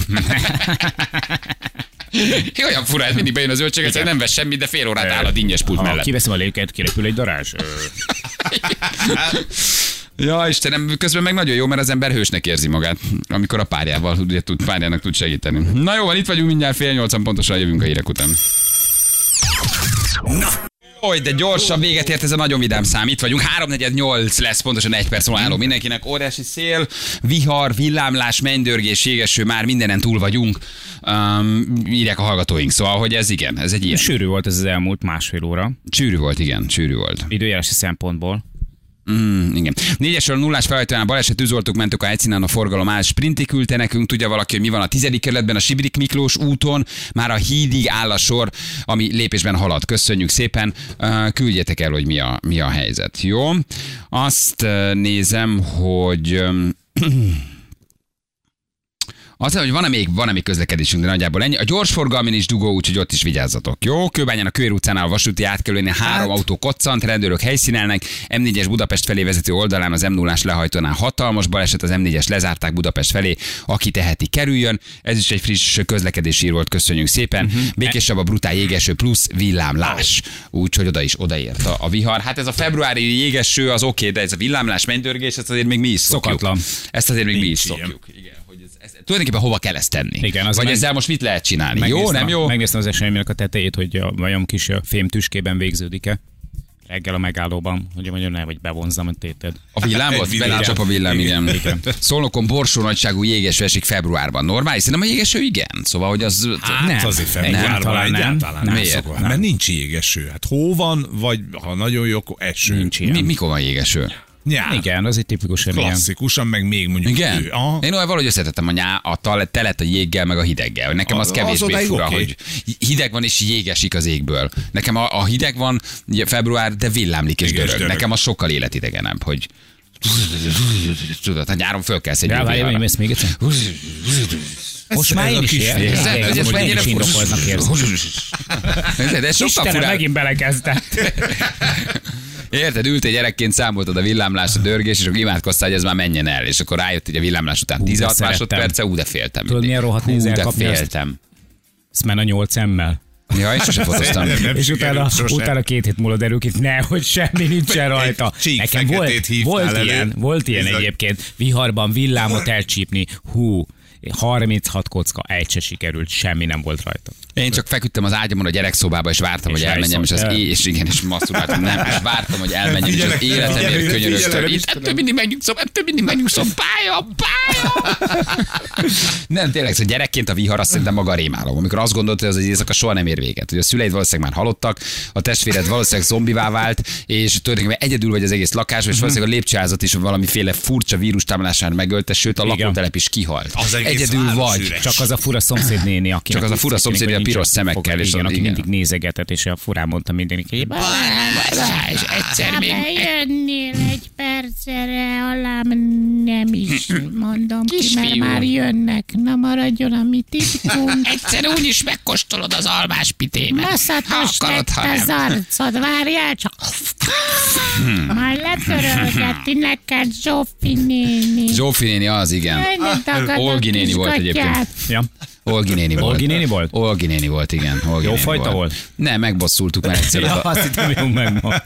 [2.67, 5.31] Olyan fura, ez mindig bejön a zöldséget, nem vesz semmit, de fél órát áll a
[5.31, 6.05] dinnyes pult Ha mellett.
[6.05, 7.53] kiveszem a lőket, kirepül egy darázs.
[10.25, 12.97] Ja, Istenem, közben meg nagyon jó, mert az ember hősnek érzi magát,
[13.29, 15.67] amikor a párjával ugye, tud, párjának tud segíteni.
[15.75, 18.29] Na jó, van, itt vagyunk mindjárt fél nyolcan pontosan jövünk a hírek után.
[21.03, 23.09] Oly, de gyorsan véget ért ez a nagyon vidám szám.
[23.09, 26.07] Itt vagyunk, 348 lesz, pontosan egy perc múlva álló mindenkinek.
[26.07, 26.87] Óriási szél,
[27.23, 30.59] vihar, villámlás, mennydörgés, jégeső, már mindenen túl vagyunk.
[31.07, 33.97] Um, írják a hallgatóink, szóval, hogy ez igen, ez egy ilyen.
[33.97, 37.25] Sűrű volt ez az elmúlt másfél óra, Csűrű volt, igen, csűrű volt.
[37.29, 38.52] időjárási szempontból.
[39.11, 39.75] Mm, igen.
[39.97, 43.03] Négyesről nullás felajtónál baleset tűzoltók mentek a egyszínen a forgalom áll.
[43.03, 46.87] Sprinti küldte nekünk, tudja valaki, hogy mi van a tizedik kerületben, a Sibrik Miklós úton,
[47.15, 48.51] már a hídig áll a sor,
[48.85, 49.85] ami lépésben halad.
[49.85, 50.75] Köszönjük szépen,
[51.33, 53.21] küldjetek el, hogy mi a, mi a helyzet.
[53.23, 53.51] Jó?
[54.09, 56.45] Azt nézem, hogy
[59.43, 61.57] Azt mondja, hogy van-e még, van-e még közlekedésünk, de nagyjából ennyi.
[61.57, 63.85] A gyorsforgalmin is dugó, úgyhogy ott is vigyázzatok.
[63.85, 66.37] Jó, Kőbányán a Kőér utcánál a vasúti átkelőnél három Hát.
[66.39, 68.03] autó koccant, rendőrök helyszínelnek.
[68.29, 73.11] M4-es Budapest felé vezető oldalán az m 0 lehajtónál hatalmas baleset, az M4-es lezárták Budapest
[73.11, 74.81] felé, aki teheti kerüljön.
[75.03, 77.45] Ez is egy friss közlekedési ír volt, köszönjük szépen.
[77.45, 77.55] Mhm.
[77.57, 77.71] Uh-huh.
[77.77, 80.23] Békésebb a brutál jégeső plusz villámlás.
[80.51, 82.21] Úgyhogy oda is odaért a, a vihar.
[82.21, 85.79] Hát ez a februári jégeső az oké, de ez a villámlás, mennydörgés, ezt azért még
[85.79, 86.41] mi is szokjuk.
[86.41, 86.59] Szokatlan.
[86.91, 87.91] Ezt azért még mi is Nincs ilyen.
[87.91, 88.19] szokjuk.
[88.19, 88.35] Igen,
[88.83, 90.19] ez, tulajdonképpen hova kell ezt tenni?
[90.21, 91.89] Igen, az Vagy meg- ezzel most mit lehet csinálni?
[91.89, 92.47] Jó, nem jó?
[92.47, 96.21] Megnéztem az eseménynek a tetejét, hogy a vajon kis fémtüskében végződik-e.
[96.87, 99.57] Reggel a megállóban, hogy mondjam, ne, vagy bevonzam a téted.
[99.73, 100.15] A villám.
[100.39, 101.43] Belácsap a villám, igen.
[101.43, 101.55] Igen.
[101.55, 101.81] igen.
[101.99, 104.45] Szolnokon borsó nagyságú jégeső esik februárban.
[104.45, 104.83] Normális?
[104.83, 105.81] Szerintem a jégeső igen.
[105.83, 106.49] Szóval, hogy az...
[106.61, 107.07] Hát Nem.
[107.07, 108.21] azért februárban Egyáltalán nem.
[108.21, 108.65] egyáltalán Nem.
[108.65, 108.75] nem.
[108.75, 108.91] Miért?
[108.91, 109.21] szokott.
[109.21, 110.29] Mert nincs jégeső.
[110.31, 112.75] Hát hó van, vagy ha nagyon jó, akkor eső.
[112.75, 113.13] Nincs ilyen.
[113.13, 114.13] Mi, mikor van jégeső?
[114.45, 114.73] Nyár.
[114.75, 115.89] Igen, az egy tipikusan ilyen.
[115.89, 117.45] Klasszikusan, meg még mondjuk Igen?
[117.45, 117.51] ő.
[117.51, 117.79] Aha.
[117.83, 120.93] Én olyan valahogy összetettem a, nyá, a tal- telet a jéggel, meg a hideggel.
[120.93, 122.15] Nekem az Az- kevésbé fura, oké.
[122.15, 122.37] hogy
[122.79, 124.51] hideg van és jégesik az égből.
[124.71, 127.71] Nekem a, a hideg van ugye február, de villámlik és dörög.
[127.71, 127.89] dörög.
[127.89, 129.49] Nekem az sokkal életidegenebb, hogy
[131.23, 133.31] Tudod, hát nyáron fölkelsz egy jó várj, ezt még egyszer.
[134.89, 136.13] Most már ez én is érzem.
[136.13, 137.75] hogy ez Most mennyire is indokoltnak érzem.
[138.97, 139.91] De sokkal Istenem, furább.
[139.91, 140.83] megint belekezdte.
[142.53, 146.27] Érted, ültél gyerekként, számoltad a villámlás, a dörgés, és akkor imádkoztál, hogy ez már menjen
[146.27, 146.47] el.
[146.47, 148.49] És akkor rájött, hogy a villámlás után de 16 szerettem.
[148.49, 149.47] másodperce, ú, de féltem.
[149.47, 151.19] Tudod, milyen rohadt Hú, de féltem.
[151.93, 153.03] Ezt már a nyolc emmel.
[153.39, 154.29] Ja, és sose fotóztam.
[154.55, 158.33] És utána, utána két hét múlva derül ki, ne, hogy semmi nincsen rajta.
[158.41, 159.85] csík Nekem volt, volt elő.
[159.85, 160.81] ilyen, volt ilyen Bizony.
[160.81, 161.33] egyébként.
[161.37, 163.07] Viharban villámot elcsípni.
[163.33, 163.67] Hú,
[164.11, 167.13] 36 kocka, egy se sikerült, semmi nem volt rajta.
[167.35, 170.49] Én csak feküdtem az ágyamon a gyerekszobába, és vártam, És hogy elmenjem, és az é-
[170.49, 174.31] és igen, és masszuráltam, nem, és vártam, hogy elmenjem, és az Figyelek, életemért figyelek, könyörögtem.
[174.31, 177.97] figyelek, ettől mindig megnyugszom, ettől mindig megnyugszom, pálya, pálya.
[179.27, 181.57] Nem, tényleg, szóval gyerekként a vihar azt szerintem maga a rémálom.
[181.57, 183.51] Amikor azt gondolt, hogy az egy éjszaka soha nem ér véget.
[183.51, 184.79] Hogy a szüleid valószínűleg már halottak,
[185.13, 189.35] a testvéred valószínűleg zombivá vált, és tulajdonképpen egyedül vagy az egész lakásban, és valószínűleg a
[189.35, 193.51] lépcsőházat is valamiféle furcsa vírus támadásán megölte, sőt a lakótelep is kihalt.
[193.53, 194.61] Az egész Egyedül vagy.
[194.61, 194.81] üres.
[194.81, 198.09] Csak az a fura szomszédnéni, aki Csak az a fura szomszédnéni a piros szemekkel, és
[198.09, 198.45] igen, aki igen.
[198.45, 200.79] mindig nézegetett, és a furán mondta mindenki, hogy
[201.93, 205.69] És egyszer még Bejönnél egy percre, alám
[206.25, 206.87] nem is
[207.27, 209.13] mondom ki, mert már jönnek.
[209.17, 211.07] Na maradjon a mi titkunk.
[211.13, 213.71] egyszer úgy is megkóstolod az almás pitémet.
[213.71, 216.55] Maszatos lett az arcod, várjál csak.
[218.15, 221.53] Majd letörölgeti neked Zsófi néni.
[221.53, 222.63] Zsófi néni az, igen.
[223.05, 224.69] Tagad Olgi néni volt egyébként.
[224.89, 225.03] ja.
[225.45, 226.13] Olgi néni volt.
[226.13, 226.69] Olgi néni volt?
[226.73, 227.83] Olgi néni volt, igen.
[227.89, 228.75] Olgi Jó fajta volt?
[228.95, 231.55] Nem, megbosszultuk, mert egyszer ja, oda, azt hittem, jó meg ma.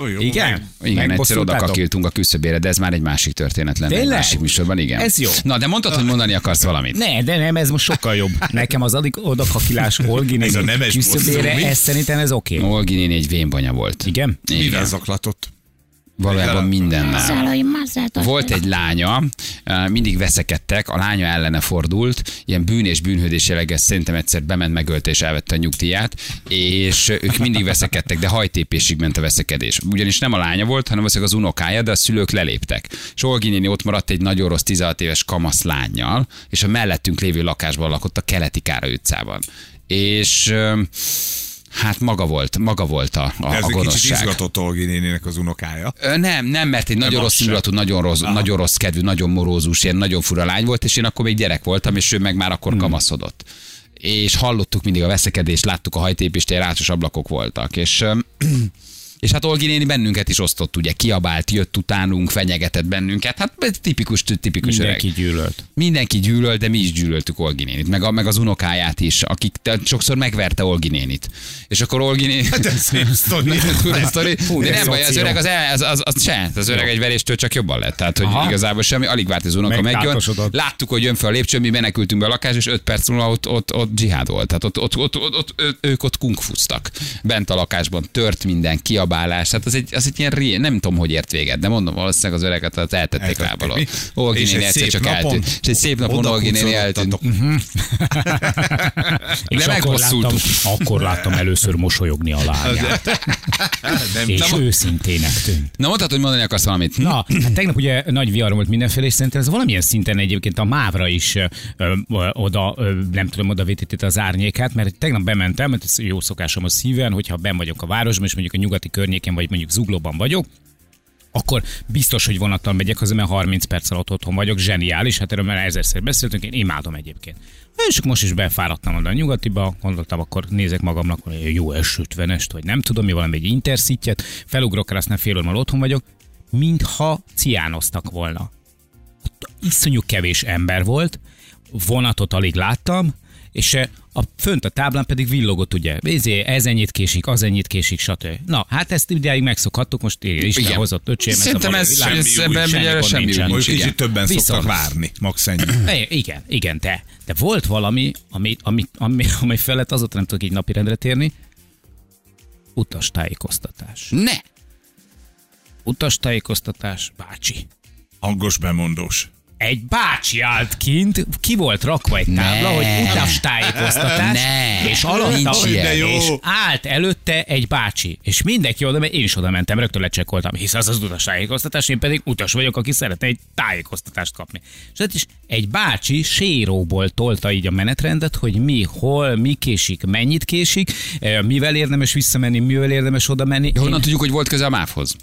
[0.00, 0.68] Ó, jó, Igen?
[0.82, 3.94] igen, egyszer oda kakiltunk a küszöbére, de ez már egy másik történet lenne.
[3.94, 4.16] egy Tényleg?
[4.16, 5.00] Másik műsorban, igen.
[5.00, 5.30] Ez jó.
[5.42, 6.96] Na, de mondtad, hogy mondani akarsz valamit.
[6.96, 8.30] Ne, de nem, ez most sokkal jobb.
[8.50, 12.58] Nekem az alig odakakilás Olgi Ez a néni küszöbére, ez szerintem ez oké.
[12.58, 12.70] Okay.
[12.70, 14.02] Olgi néni egy vénbanya volt.
[14.06, 14.38] Igen?
[14.48, 14.84] Mivel Igen.
[14.84, 15.48] zaklatott?
[16.16, 17.20] Valójában mindennel.
[18.24, 19.22] Volt egy lánya,
[19.64, 24.72] eh, mindig veszekedtek, a lánya ellene fordult, ilyen bűn és bűnhődés jelleggel szerintem egyszer bement,
[24.72, 29.78] megölte és elvette a nyugdíját, és ők mindig veszekedtek, de hajtépésig ment a veszekedés.
[29.90, 32.88] Ugyanis nem a lánya volt, hanem az az unokája, de a szülők leléptek.
[33.14, 37.20] És Olgi néni ott maradt egy nagyon rossz 16 éves kamasz lányjal, és a mellettünk
[37.20, 39.40] lévő lakásban lakott a keleti Kára utcában.
[39.86, 40.78] És eh,
[41.76, 44.20] hát maga volt, maga volt a, a, Ez a egy kicsit gonoszság.
[44.20, 45.92] izgatott Olgi nénének az unokája.
[46.00, 49.30] Ö, Nem, nem, mert egy nagyon az rossz indulatú, nagyon rossz, nagyon rossz kedvű, nagyon
[49.30, 52.36] morózus, ilyen nagyon fura lány volt, és én akkor még gyerek voltam, és ő meg
[52.36, 52.80] már akkor hmm.
[52.80, 53.44] kamaszodott.
[53.94, 58.04] És hallottuk mindig a veszekedést, láttuk a hajtépést, ilyen rácsos ablakok voltak, és
[59.18, 63.78] és hát Olgi néni bennünket is osztott, ugye, kiabált, jött utánunk, fenyegetett bennünket, hát ez
[63.80, 65.18] tipikus, tipikus Mindenki öreg.
[65.18, 65.64] gyűlölt.
[65.74, 69.56] Mindenki gyűlölt, de mi is gyűlöltük Olgi nénit, meg, a, meg az unokáját is, akik
[69.84, 71.30] sokszor megverte Olgi nénit.
[71.68, 72.44] És akkor Olgi néni...
[72.44, 73.58] Hát ez szép sztori.
[74.06, 74.36] Sztori?
[74.48, 76.50] Hú, De de nem baj, az öreg az, el, az, az, az se.
[76.54, 77.96] Az öreg egy veréstől csak jobban lett.
[77.96, 78.46] Tehát, hogy Aha.
[78.46, 80.20] igazából semmi, alig várt az unoka megjön.
[80.50, 83.30] Láttuk, hogy jön fel a lépcsőn, mi menekültünk be a lakás, és öt perc múlva
[83.30, 84.46] ott, ott, ott dzsihád volt.
[84.46, 86.90] Tehát ott, ott, ott, ott, ott, ők ott kungfuztak.
[87.22, 89.50] Bent a lakásban tört minden, kiabálás.
[89.50, 92.40] Hát az egy, az egy ilyen ré, nem tudom, hogy ért véget, de mondom, valószínűleg
[92.40, 93.78] az öreget az eltették Eltették, lábalól.
[94.14, 95.58] Olgi néni egy egyszer szép csak napon eltűnt.
[95.62, 97.18] És egy szép napon Olgi néni eltűnt.
[99.48, 100.40] És De akkor láttam, megbosszultuk.
[100.64, 103.04] akkor láttam először mosolyogni a lányát.
[104.14, 105.76] Nem, És nem, őszintének tűnt.
[105.76, 106.98] Na mondtad, hogy mondani akarsz valamit.
[106.98, 110.64] Na, hát tegnap ugye nagy vihar volt mindenféle, és szerintem ez valamilyen szinten egyébként a
[110.64, 111.44] mávra is ö,
[111.76, 116.20] ö, oda, ö, nem tudom, oda vétített az árnyékát, mert tegnap bementem, mert ez jó
[116.20, 119.70] szokásom a szíven, hogyha ben vagyok a városban, és mondjuk a nyugati környéken, vagy mondjuk
[119.70, 120.46] Zuglóban vagyok,
[121.32, 125.44] akkor biztos, hogy vonattal megyek haza, mert 30 perc alatt otthon vagyok, zseniális, hát erről
[125.44, 127.36] már ezerszer beszéltünk, én imádom egyébként.
[127.88, 132.64] És most is befáradtam oda a nyugatiba, gondoltam, akkor nézek magamnak, hogy jó S50-est, vagy
[132.64, 136.04] nem tudom, mi valami egy intercityet, felugrok el, aztán fél óra otthon vagyok,
[136.50, 138.50] mintha ciánoztak volna.
[139.24, 141.20] Ott iszonyú kevés ember volt,
[141.86, 143.14] vonatot alig láttam,
[143.56, 147.66] és eh, a, fönt a táblán pedig villogott, ugye, Izé, ez ennyit késik, az ennyit
[147.66, 148.26] késik, stb.
[148.46, 150.76] Na, hát ezt ideig megszokhattuk, most Isten Igen.
[150.76, 151.32] hozott öcsém.
[151.32, 152.16] ez a Szerintem ez, világ.
[152.16, 153.48] ez ebben semmi semmi nincsen.
[153.48, 153.60] igen.
[153.60, 155.62] kicsit többen Viszont- szoktak várni, max ennyi.
[156.08, 160.52] Igen, igen, de, de volt valami, ami, ami, ami, ami felett azóta nem tudok így
[160.52, 161.32] napirendre térni.
[162.74, 164.06] Utastájékoztatás.
[164.10, 164.32] Ne!
[165.84, 167.66] Utastájékoztatás, bácsi.
[168.20, 169.30] Hangos bemondós.
[169.58, 172.74] Egy bácsi állt kint, ki volt rakva egy tábla, Ne.
[172.74, 174.88] hogy utastájékoztatás, Ne.
[174.90, 175.56] és alatta,
[175.94, 180.54] és állt előtte egy bácsi, és mindenki oda, mert én is oda mentem, rögtön lecsekkoltam,
[180.54, 184.60] hisz az az utastájékoztatás, én pedig utas vagyok, aki szeretne egy tájékoztatást kapni.
[184.92, 190.04] És hát is egy bácsi séróból tolta így a menetrendet, hogy mi, hol, mi késik,
[190.04, 193.72] mennyit késik, eh, mivel érdemes visszamenni, mivel érdemes oda menni.
[193.78, 195.16] Honnan tudjuk, hogy volt köze a MÁV-hoz?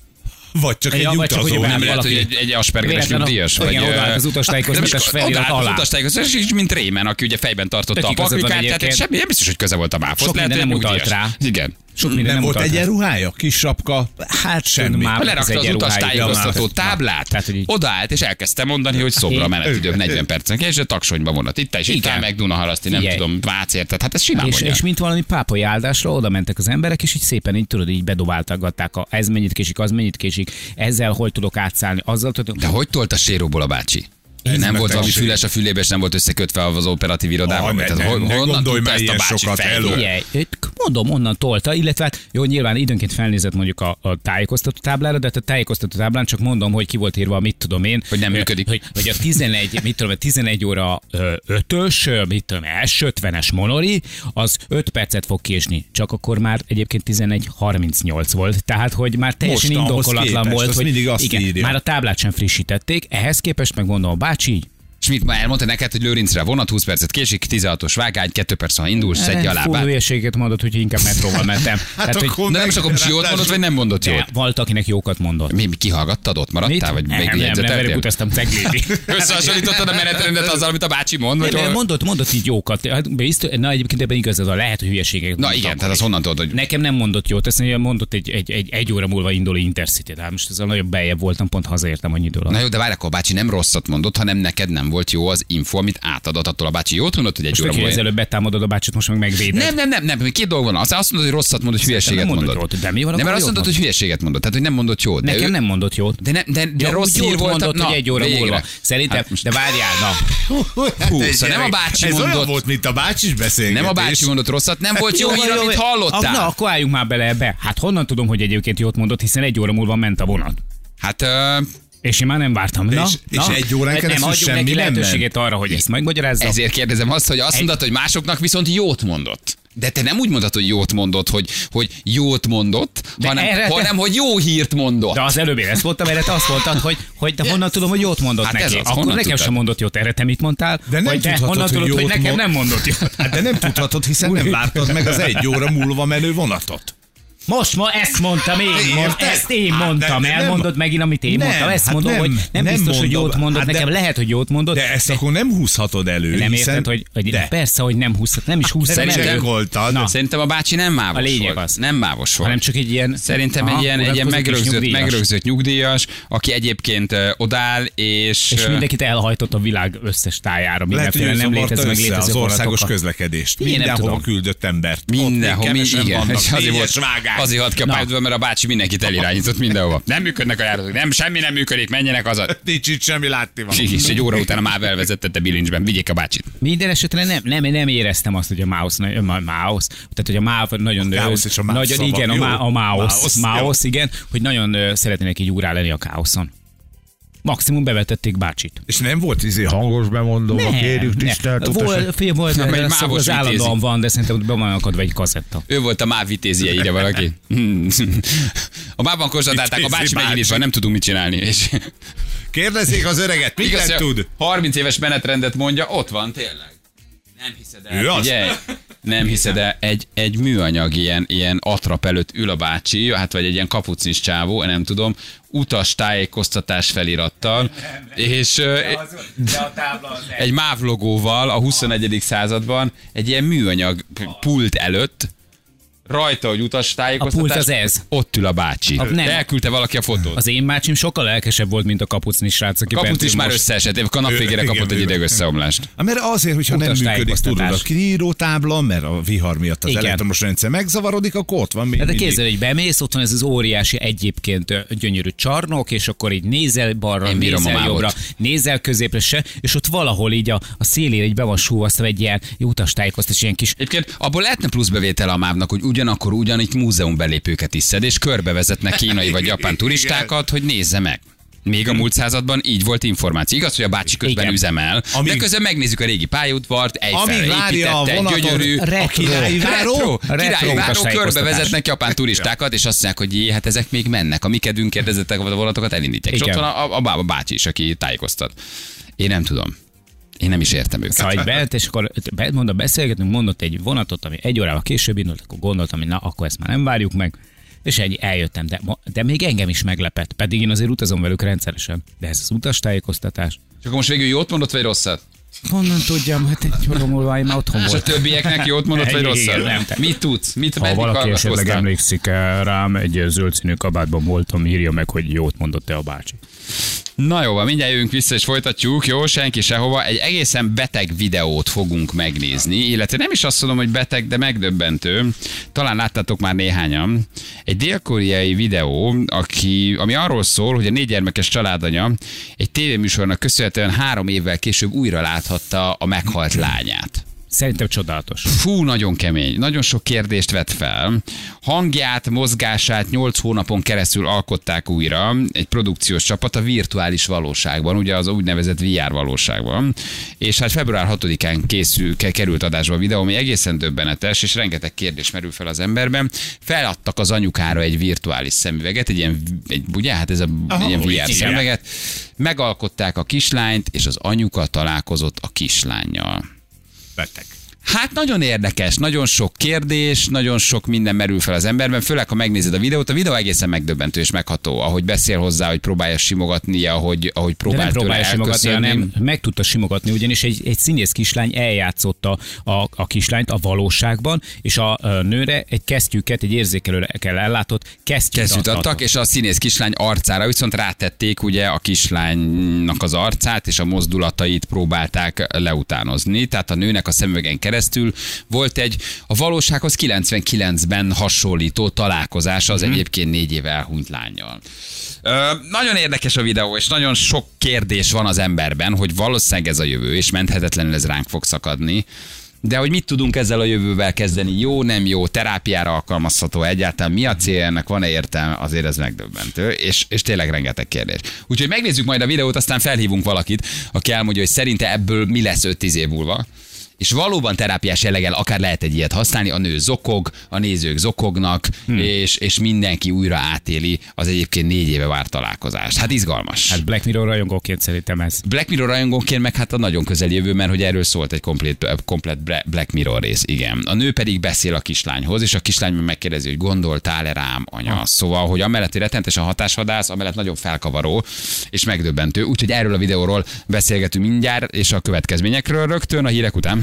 [0.61, 1.59] Vagy csak egy Ja, csak, utazó.
[1.61, 3.55] be- Nem lehet, hogy egy, egy aspergeres nyugdíjas?
[3.57, 5.67] igen, vagy, odaállt ö, az utastájékoztatás felirat odaállt alá.
[5.69, 8.95] az utastájékoztatás, és mint Rémen, aki ugye fejben tartotta Tök a tehát egyébként.
[8.95, 10.19] semmi, nem biztos, hogy köze volt a MÁV-hoz.
[10.27, 11.27] Sok minden nem utalt rá.
[11.39, 11.75] Igen.
[11.95, 12.77] Sok minden Nem nem volt utalt rá.
[12.79, 13.31] egyenruhája?
[13.31, 14.09] Kis sapka?
[14.27, 15.03] Hát Semmi.
[15.03, 15.75] Már Lerakta az egyenruháig.
[15.75, 19.95] utastájékoztató Na, táblát, Tehát, hogy így- odaállt, és elkezdte mondani, hogy szobra a Én- menetidők
[19.95, 21.57] 40 percen, és a taksonyba vonat.
[21.57, 22.19] Itt és itt Igen.
[22.19, 23.17] meg Dunaharaszti, nem Figyelj.
[23.17, 24.01] tudom, Vác érted.
[24.01, 24.71] Hát ez simán és, mondja.
[24.71, 28.03] és mint valami pápai áldásra oda mentek az emberek, és így szépen így tudod, így
[28.03, 30.42] bedobáltatgatták, a, ez mennyit késik, az mennyit késik,
[30.75, 32.55] ezzel hogy tudok átszállni, azzal tudok.
[32.55, 34.05] De hogy tolt a séróból a bácsi?
[34.43, 37.69] Ez nem volt valami füles a fülébe, és nem volt összekötve az operatív irodával.
[37.69, 39.61] Ah, ne- ne- ne honnan gondolj már ezt a bácsi sokat.
[39.61, 40.21] Figyelj,
[40.83, 45.27] mondom, onnan tolta, illetve hát jó, nyilván időnként felnézett mondjuk a, a tájékoztató táblára, de
[45.27, 48.03] hát a tájékoztató táblán csak mondom, hogy ki volt írva, mit tudom én.
[48.09, 48.67] Hogy nem működik.
[48.67, 51.01] Hogy, hogy a 11, mit tudom, a 11 óra
[51.47, 54.01] 5-ös, mit tudom, S50-es monori,
[54.33, 55.85] az 5 percet fog késni.
[55.91, 58.63] Csak akkor már egyébként 11.38 volt.
[58.63, 61.61] Tehát, hogy már teljesen Most indokolatlan képest, volt, azt hogy mindig azt igen, írja.
[61.61, 63.05] már a táblát sem frissítették.
[63.09, 64.72] Ehhez képest megmondom a bácsi,
[65.07, 68.77] mit már elmondta neked, hogy Lőrincre a vonat 20 percet késik, 16-os vágány, 2 perc,
[68.77, 69.83] ha indulsz, szedj a lábát.
[69.83, 71.79] hülyeséget mondott, hogy inkább metróval mentem.
[71.95, 74.25] Tehát, hogy De nem is akkor jót mondott, vagy nem mondott jót?
[74.33, 75.51] volt, akinek jókat mondott.
[75.51, 76.51] Mi, mi kihallgattad ott?
[76.51, 76.93] Maradtál?
[76.93, 78.83] Vagy nem, még nem, nem, utaztam ceglédi.
[79.05, 81.39] Összehasonlítottad a menetrendet azzal, amit a bácsi mond?
[81.39, 82.87] Vagy Nem, mondott, mondott így jókat.
[82.87, 85.35] Hát, biztos, na egyébként ebben igazad van, lehet, hogy hülyeségek.
[85.35, 88.51] Na igen, tehát az honnan tudod, hogy Nekem nem mondott jót, ezt mondott egy, egy,
[88.51, 92.25] egy, egy óra múlva induló Intercity, de most ezzel nagyobb bejebb voltam, pont hazaértem annyi
[92.25, 95.11] idő Na jó, de várj, akkor a bácsi nem rosszat mondott, hanem neked nem volt
[95.11, 96.95] jó az info, amit átadott attól a bácsi.
[96.95, 97.99] Jót mondott, hogy egy Most óra múlva.
[97.99, 99.53] előbb betámadod a bácsit, most meg megvéded.
[99.63, 100.75] Nem, nem, nem, nem, két dolog van.
[100.75, 102.71] Az azt mondod, hogy rosszat mondott, hogy hülyeséget nem mondott mondott.
[102.71, 105.01] jót, de mi van, Nem, mert azt mondod, hogy hülyeséget mondott, tehát hogy nem mondott
[105.01, 105.23] jót.
[105.23, 106.21] De Nekem ő- nem mondott jót.
[106.21, 107.49] De, ne, de, de Ja, rossz jót volt.
[107.59, 108.39] mondott, na, hogy egy óra végre.
[108.39, 108.61] múlva.
[108.81, 110.11] Szerintem, Hát most- de várjál, na.
[111.07, 113.81] Hú, Te szóval nem a bácsi Ez mondott, volt, mint a bácsis beszélgetés.
[113.81, 116.47] nem a bácsi mondott rosszat, nem volt jó hír, amit Na, hallottál.
[116.47, 117.55] akkor álljunk már bele ebbe.
[117.59, 120.53] Hát honnan tudom, hogy egyébként jót mondott, hiszen egy óra múlva ment a vonat.
[120.99, 121.25] Hát
[122.03, 122.85] És én már nem vártam.
[122.85, 125.71] Na, És- és na, egy órán Hát keresztül nem semmi neki nem lehetőséget arra, hogy
[125.71, 126.45] ezt megmagyarázza.
[126.45, 129.57] ezért kérdezem azt, hogy azt mondod, hogy másoknak viszont jót mondott.
[129.73, 133.67] De te nem úgy mondod, hogy jót mondott, hogy, hogy jót mondott, De hanem, erre
[133.67, 135.13] te- hanem hogy jó hírt mondott.
[135.13, 137.89] De az előbb én ezt mondtam, erre te azt mondtad, hogy, hogy de honnan tudom,
[137.89, 138.63] hogy jót mondott Hát neki.
[138.65, 139.39] ez az, Akkor nekem tudtad?
[139.39, 140.77] sem mondott jót, erre te mit mondtál?
[140.77, 143.11] De nem Vagy tudhatod, honnan hogy tudod, hogy jót nekem mond- nem mondott jót?
[143.17, 146.95] Hát de nem tudhatod, hiszen nem vártad meg az egy óra múlva menő vonatot.
[147.45, 151.01] Most ma ezt mondtam én, mond, ezt én Hát, mondtam, de- de nem- elmondod megint,
[151.01, 151.69] amit én Nem, mondtam.
[151.69, 153.21] Ezt hát mondom, nem, hogy nem, nem biztos, hogy mondom.
[153.21, 154.75] jót mondott, Hát de- nekem lehet, hogy jót mondott.
[154.75, 156.37] De ezt akkor nem húzhatod elő.
[156.37, 156.75] nem hiszen...
[156.75, 157.47] érted, hogy, hogy de.
[157.49, 159.93] persze, hogy nem húzhat, nem is húztam Szerintem elő, csekkoltad.
[159.93, 160.07] Na.
[160.07, 161.57] Szerintem a bácsi nem mávos A lényeg volt.
[161.69, 161.75] az.
[161.75, 162.49] Nem mávos volt.
[162.49, 163.15] hanem csak egy ilyen...
[163.17, 164.99] Szerintem Aha, egy ilyen, egy ilyen megrögzött, nyugdíjas.
[165.01, 168.51] megrögzött nyugdíjas, aki egyébként odáll, és...
[168.51, 172.81] És mindenkit elhajtott a világ összes tájára, hogy mindenféle nem létező, meg létező az országos
[172.85, 173.59] közlekedést.
[173.59, 175.03] Nem Mindenhova küldött embert.
[175.11, 176.29] Mindenhol, Ott még mi, kevesen igen.
[176.29, 176.89] És azért volt,
[177.33, 177.45] vágány.
[177.45, 177.93] azért hat ki a Na.
[177.93, 180.01] pályadból, mert a bácsi mindenkit elirányított mindenhova.
[180.05, 182.45] Nem működnek a járatok, nem, semmi nem működik, menjenek haza.
[182.65, 183.75] Nincs itt semmi látni van.
[183.77, 186.45] És egy óra után a MÁV elvezetette bilincsben, vigyék a bácsit.
[186.59, 190.71] Minden esetre nem, nem, nem éreztem azt, hogy a a mouse tehát hogy a MÁV
[190.71, 194.41] nagyon, A káosz és a MÁV nagyon igen, a, má, a Mouse, mouse, igen, hogy
[194.41, 196.51] nagyon szeretnének így úrá lenni a káoszon.
[197.43, 198.81] Maximum bevetették bácsit.
[198.85, 202.99] És nem volt izé hangos bemondó, Nem, kérjük tisztelt Volt, fél volt, Nem, egy az,
[202.99, 205.63] mávos az állandóan van, de szerintem be van akadva egy kazetta.
[205.65, 207.31] Ő volt a MÁV vitézie, ide valaki.
[208.95, 211.35] A mában konstatálták, a bácsi megint itt van, nem tudunk mit csinálni.
[211.35, 211.69] És
[212.51, 214.27] Kérdezzék az öreget, mit tud?
[214.37, 216.72] 30 éves menetrendet mondja, ott van tényleg.
[217.43, 218.19] Nem hiszed Ő az?
[218.19, 218.51] Ugye?
[219.01, 223.45] Nem hiszed el, egy, egy műanyag ilyen, ilyen atrap előtt ül a bácsi, hát vagy
[223.45, 225.15] egy ilyen kapucis csávó, nem tudom,
[225.49, 227.71] utas tájékoztatás felirattal,
[228.15, 228.79] és ö,
[230.37, 232.17] egy MÁV logóval a 21.
[232.21, 234.05] században egy ilyen műanyag
[234.39, 235.27] pult előtt,
[236.07, 237.49] rajta, hogy utas tájékoztatás.
[237.49, 238.01] A pult az ez.
[238.09, 238.97] Ott ül a bácsi.
[238.97, 239.27] A- nem.
[239.27, 240.35] Elküldte valaki a fotót.
[240.35, 243.47] Az én bácsim sokkal lelkesebb volt, mint a kapucni srác, aki Kaput bent is már
[243.47, 243.59] most.
[243.59, 245.89] összeesett, a nap végére Igen, kapott egy ideg összeomlást.
[245.97, 249.89] Hát Mert azért, hogyha nem Utas működik, tudod, a kiírótábla, mert a vihar miatt az
[249.89, 250.05] Igen.
[250.05, 253.31] elektromos rendszer megzavarodik, akkor ott van még Hát de képzeld, hogy bemész, ott van ez
[253.31, 258.11] az óriási egyébként gyönyörű csarnok, és akkor így nézel balra, Én bírom a nézel jobbra,
[258.37, 262.19] nézel középre se, és ott valahol így a, a szélére így be van súvasztva egy
[262.21, 266.73] ilyen utas tájékoztatás, ilyen kis Egyébként abból lehetne plusz bevétel a mávnak, hogy ugyanakkor ugyanitt
[266.73, 271.19] múzeum belépőket is szed, és körbevezetnek kínai vagy japán turistákat, hogy nézze meg.
[271.63, 273.57] Még a múlt században így volt információ.
[273.57, 274.53] Igaz, hogy a bácsi közben Igen.
[274.53, 279.59] üzemel, de Amíg- közben megnézzük a régi pályaudvart, Amíg várja a vonaton gyönyörű, a királyi
[279.59, 281.13] váró, retro, retro királyi utas váró tájékoztatás.
[281.33, 284.45] körbevezetnek japán turistákat, és azt mondják, hogy jé, hát ezek még mennek.
[284.45, 286.35] A mi kedvünk kérdezettek a vonatokat elindítják.
[286.35, 286.59] És ott Igen.
[286.59, 288.51] van a, a, a, a bácsi is, aki tájékoztat.
[289.15, 289.75] Én nem tudom.
[290.43, 291.15] Én nem is értem őket.
[291.15, 295.41] Szóval bent, és akkor be- mondom, beszélgetünk, mondott egy vonatot, ami egy órával később indult,
[295.41, 297.37] akkor gondoltam, hogy na, akkor ezt már nem várjuk meg.
[297.83, 298.81] És ennyi, eljöttem, de,
[299.13, 302.03] de még engem is meglepett, pedig én azért utazom velük rendszeresen.
[302.19, 303.53] De ez az utastájékoztatás.
[303.53, 305.21] Csak akkor most végül jót mondott, vagy rosszat?
[305.69, 309.23] Honnan tudjam, hát egy óra múlva én már otthon És a többieknek jót mondott, vagy
[309.23, 309.63] rosszat?
[309.63, 310.53] nem, Mit tudsz?
[310.53, 312.25] Mit Ha valaki esetleg emlékszik
[312.63, 316.33] rám, egy zöld színű kabátban voltam, írja meg, hogy jót mondott-e a bácsi.
[317.15, 320.05] Na jó, van, mindjárt jövünk vissza és folytatjuk, jó, senki sehova.
[320.05, 325.29] Egy egészen beteg videót fogunk megnézni, illetve nem is azt mondom, hogy beteg, de megdöbbentő.
[325.71, 327.27] Talán láttátok már néhányan.
[327.63, 332.11] Egy dél-koreai videó, aki, ami arról szól, hogy a négy gyermekes családanya
[332.57, 337.25] egy tévéműsornak köszönhetően három évvel később újra láthatta a meghalt lányát.
[337.53, 338.41] Szerintem csodálatos.
[338.41, 339.57] Fú, nagyon kemény.
[339.57, 341.23] Nagyon sok kérdést vet fel.
[341.61, 348.27] Hangját, mozgását 8 hónapon keresztül alkották újra egy produkciós csapat a virtuális valóságban, ugye az
[348.27, 349.93] úgynevezett VR valóságban.
[350.37, 354.93] És hát február 6-án készül, ke- került adásba a videó, ami egészen döbbenetes, és rengeteg
[354.93, 356.31] kérdés merül fel az emberben.
[356.59, 361.01] Feladtak az anyukára egy virtuális szemüveget, egy ilyen, egy, ugye, hát ez a Aha, ilyen
[361.01, 361.87] VR szemüveget.
[362.37, 366.61] Megalkották a kislányt, és az anyuka találkozott a kislányjal.
[367.15, 367.52] Beteg.
[367.83, 372.35] Hát nagyon érdekes, nagyon sok kérdés, nagyon sok minden merül fel az emberben, főleg ha
[372.35, 373.09] megnézed a videót.
[373.09, 377.57] A videó egészen megdöbbentő és megható, ahogy beszél hozzá, hogy próbálja simogatni, ahogy, ahogy De
[377.57, 382.37] próbál nem tőle próbálja simogatni, hanem meg tudta simogatni, ugyanis egy, egy színész kislány eljátszotta
[382.63, 388.43] a, a kislányt a valóságban, és a, a nőre egy kesztyűket, egy érzékelőkkel ellátott kesztyűt,
[388.43, 388.75] Kesztyűt adtak.
[388.75, 393.85] adtak, és a színész kislány arcára viszont rátették ugye a kislánynak az arcát, és a
[393.85, 396.45] mozdulatait próbálták leutánozni.
[396.45, 397.72] Tehát a nőnek a szemüvegen keresztül
[398.47, 398.95] volt egy
[399.27, 402.91] a valósághoz 99-ben hasonlító találkozása az Mhm.
[402.91, 404.59] egyébként négy éve elhunyt lányjal.
[405.21, 409.79] Ö, nagyon érdekes a videó, és nagyon sok kérdés van az emberben, hogy valószínűleg ez
[409.79, 412.05] a jövő, és menthetetlenül ez ránk fog szakadni.
[412.65, 414.59] De hogy mit tudunk ezzel a jövővel kezdeni?
[414.59, 419.69] Jó, nem jó, terápiára alkalmazható egyáltalán, mi a cél ennek, van-e értelme, azért ez megdöbbentő,
[419.69, 421.19] és, és tényleg rengeteg kérdés.
[421.47, 425.63] Úgyhogy megnézzük majd a videót, aztán felhívunk valakit, aki elmondja, hogy szerinte ebből mi lesz
[425.65, 426.45] 5-10 év múlva.
[426.97, 431.67] És valóban terápiás jelleggel akár lehet egy ilyet használni, a nő zokog, a nézők zokognak,
[431.85, 431.97] hmm.
[431.97, 435.97] és, és mindenki újra átéli az egyébként négy éve várt találkozást.
[435.97, 436.69] Hát izgalmas.
[436.69, 438.41] Hát Black Mirror rajongóként szerintem ez.
[438.45, 442.01] Black Mirror rajongónként meg hát a nagyon közeli jövő, mert hogy erről szólt egy komplet,
[442.05, 443.81] komplet Black Mirror rész, igen.
[443.85, 447.99] A nő pedig beszél a kislányhoz, és a kislány meg megkérdezi, hogy gondoltál-e rám, anya.
[447.99, 448.05] Ah.
[448.05, 451.25] Szóval, hogy amellett, hogy rettenetesen hatásvadász, amellett nagyon felkavaró
[451.69, 452.43] és megdöbbentő.
[452.43, 456.82] Úgyhogy erről a videóról beszélgetünk mindjárt, és a következményekről rögtön a hírek után.